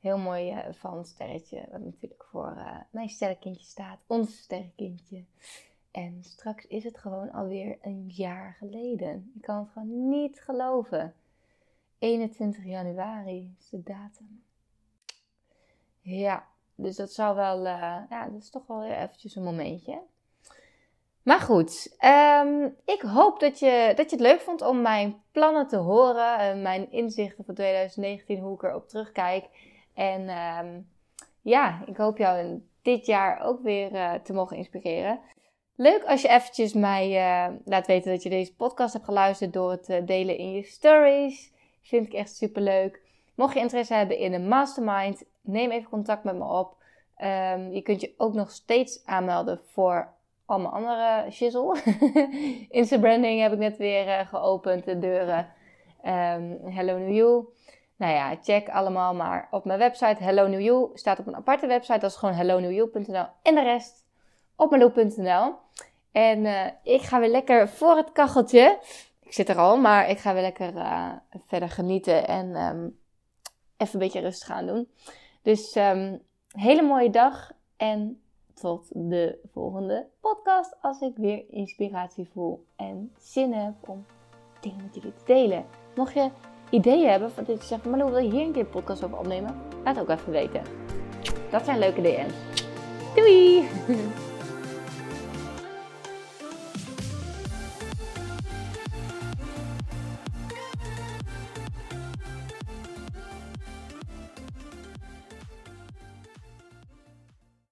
Heel 0.00 0.18
mooi 0.18 0.62
vallend 0.70 1.06
sterretje. 1.06 1.66
Wat 1.70 1.80
natuurlijk 1.80 2.24
voor 2.24 2.86
mijn 2.90 3.08
sterrenkindje 3.08 3.64
staat. 3.64 4.00
Ons 4.06 4.38
sterrenkindje. 4.38 5.24
En 5.90 6.18
straks 6.22 6.66
is 6.66 6.84
het 6.84 6.98
gewoon 6.98 7.32
alweer 7.32 7.78
een 7.82 8.04
jaar 8.08 8.56
geleden. 8.58 9.32
Ik 9.34 9.42
kan 9.42 9.58
het 9.58 9.68
gewoon 9.72 10.08
niet 10.08 10.40
geloven. 10.40 11.14
21 11.98 12.64
januari 12.64 13.54
is 13.58 13.68
de 13.68 13.82
datum. 13.82 14.42
Ja, 16.00 16.46
dus 16.74 16.96
dat 16.96 17.12
zou 17.12 17.36
wel, 17.36 17.58
uh, 17.58 17.98
ja, 18.10 18.28
dat 18.28 18.42
is 18.42 18.50
toch 18.50 18.66
wel 18.66 18.84
eventjes 18.84 19.36
een 19.36 19.42
momentje. 19.42 20.02
Maar 21.22 21.40
goed, 21.40 21.96
um, 22.44 22.76
ik 22.84 23.00
hoop 23.00 23.40
dat 23.40 23.58
je, 23.58 23.92
dat 23.96 24.10
je 24.10 24.16
het 24.16 24.26
leuk 24.26 24.40
vond 24.40 24.62
om 24.62 24.82
mijn 24.82 25.22
plannen 25.32 25.66
te 25.66 25.76
horen. 25.76 26.56
Uh, 26.56 26.62
mijn 26.62 26.90
inzichten 26.92 27.44
voor 27.44 27.54
2019, 27.54 28.38
hoe 28.38 28.54
ik 28.54 28.62
erop 28.62 28.88
terugkijk. 28.88 29.48
En 29.94 30.28
um, 30.28 30.88
ja, 31.40 31.82
ik 31.86 31.96
hoop 31.96 32.18
jou 32.18 32.62
dit 32.82 33.06
jaar 33.06 33.40
ook 33.40 33.62
weer 33.62 33.92
uh, 33.92 34.14
te 34.14 34.32
mogen 34.32 34.56
inspireren. 34.56 35.20
Leuk 35.80 36.04
als 36.04 36.22
je 36.22 36.28
eventjes 36.28 36.72
mij 36.72 37.10
laat 37.64 37.86
weten 37.86 38.10
dat 38.10 38.22
je 38.22 38.28
deze 38.28 38.54
podcast 38.54 38.92
hebt 38.92 39.04
geluisterd 39.04 39.52
door 39.52 39.70
het 39.70 40.06
delen 40.06 40.38
in 40.38 40.52
je 40.52 40.62
stories. 40.62 41.52
Vind 41.82 42.06
ik 42.06 42.12
echt 42.12 42.36
super 42.36 42.62
leuk. 42.62 43.00
Mocht 43.34 43.54
je 43.54 43.60
interesse 43.60 43.94
hebben 43.94 44.18
in 44.18 44.32
een 44.32 44.48
mastermind, 44.48 45.24
neem 45.40 45.70
even 45.70 45.90
contact 45.90 46.24
met 46.24 46.36
me 46.36 46.44
op. 46.44 46.76
Um, 47.22 47.72
je 47.72 47.80
kunt 47.82 48.00
je 48.00 48.14
ook 48.16 48.34
nog 48.34 48.50
steeds 48.50 49.06
aanmelden 49.06 49.60
voor 49.64 50.12
allemaal 50.46 50.72
andere 50.72 51.30
shizzle. 51.30 51.76
Instabranding 52.80 53.40
heb 53.40 53.52
ik 53.52 53.58
net 53.58 53.76
weer 53.76 54.06
uh, 54.06 54.26
geopend, 54.26 54.84
de 54.84 54.98
deuren. 54.98 55.52
Um, 56.04 56.58
Hello 56.64 56.98
New 56.98 57.14
You. 57.14 57.44
Nou 57.96 58.12
ja, 58.12 58.36
check 58.42 58.68
allemaal 58.68 59.14
maar 59.14 59.48
op 59.50 59.64
mijn 59.64 59.78
website. 59.78 60.22
Hello 60.22 60.46
New 60.46 60.60
You 60.60 60.90
staat 60.94 61.18
op 61.18 61.26
een 61.26 61.36
aparte 61.36 61.66
website. 61.66 61.98
Dat 61.98 62.10
is 62.10 62.16
gewoon 62.16 62.34
hellonewyu.nl. 62.34 63.26
En 63.42 63.54
de 63.54 63.62
rest 63.62 64.08
op 64.60 64.70
meloe.nl. 64.70 65.54
En 66.12 66.44
uh, 66.44 66.66
ik 66.82 67.02
ga 67.02 67.20
weer 67.20 67.28
lekker 67.28 67.68
voor 67.68 67.96
het 67.96 68.12
kacheltje. 68.12 68.78
Ik 69.22 69.32
zit 69.32 69.48
er 69.48 69.56
al, 69.56 69.76
maar 69.76 70.08
ik 70.08 70.18
ga 70.18 70.32
weer 70.32 70.42
lekker 70.42 70.74
uh, 70.74 71.12
verder 71.46 71.68
genieten 71.68 72.26
en 72.26 72.56
um, 72.56 72.98
even 73.76 73.94
een 73.94 74.00
beetje 74.00 74.20
rustig 74.20 74.46
gaan 74.46 74.66
doen. 74.66 74.88
Dus 75.42 75.76
um, 75.76 76.22
hele 76.48 76.82
mooie 76.82 77.10
dag 77.10 77.52
en 77.76 78.20
tot 78.54 78.88
de 78.92 79.38
volgende 79.52 80.06
podcast 80.20 80.76
als 80.80 81.00
ik 81.00 81.12
weer 81.16 81.44
inspiratie 81.50 82.28
voel 82.32 82.66
en 82.76 83.12
zin 83.18 83.52
heb 83.52 83.74
om 83.88 84.06
dingen 84.60 84.84
met 84.84 84.94
jullie 84.94 85.14
te 85.14 85.24
delen. 85.24 85.64
Mocht 85.94 86.14
je 86.14 86.30
ideeën 86.70 87.10
hebben 87.10 87.30
van 87.30 87.44
dit 87.44 87.60
je 87.60 87.66
zegt, 87.66 87.84
maar 87.84 88.10
wil 88.10 88.18
je 88.18 88.30
hier 88.30 88.46
een 88.46 88.52
keer 88.52 88.64
een 88.64 88.70
podcast 88.70 89.04
over 89.04 89.18
opnemen? 89.18 89.62
Laat 89.84 89.96
het 89.96 90.10
ook 90.10 90.18
even 90.18 90.32
weten. 90.32 90.62
Dat 91.50 91.64
zijn 91.64 91.78
leuke 91.78 92.00
DM's. 92.00 92.64
Doei! 93.14 93.68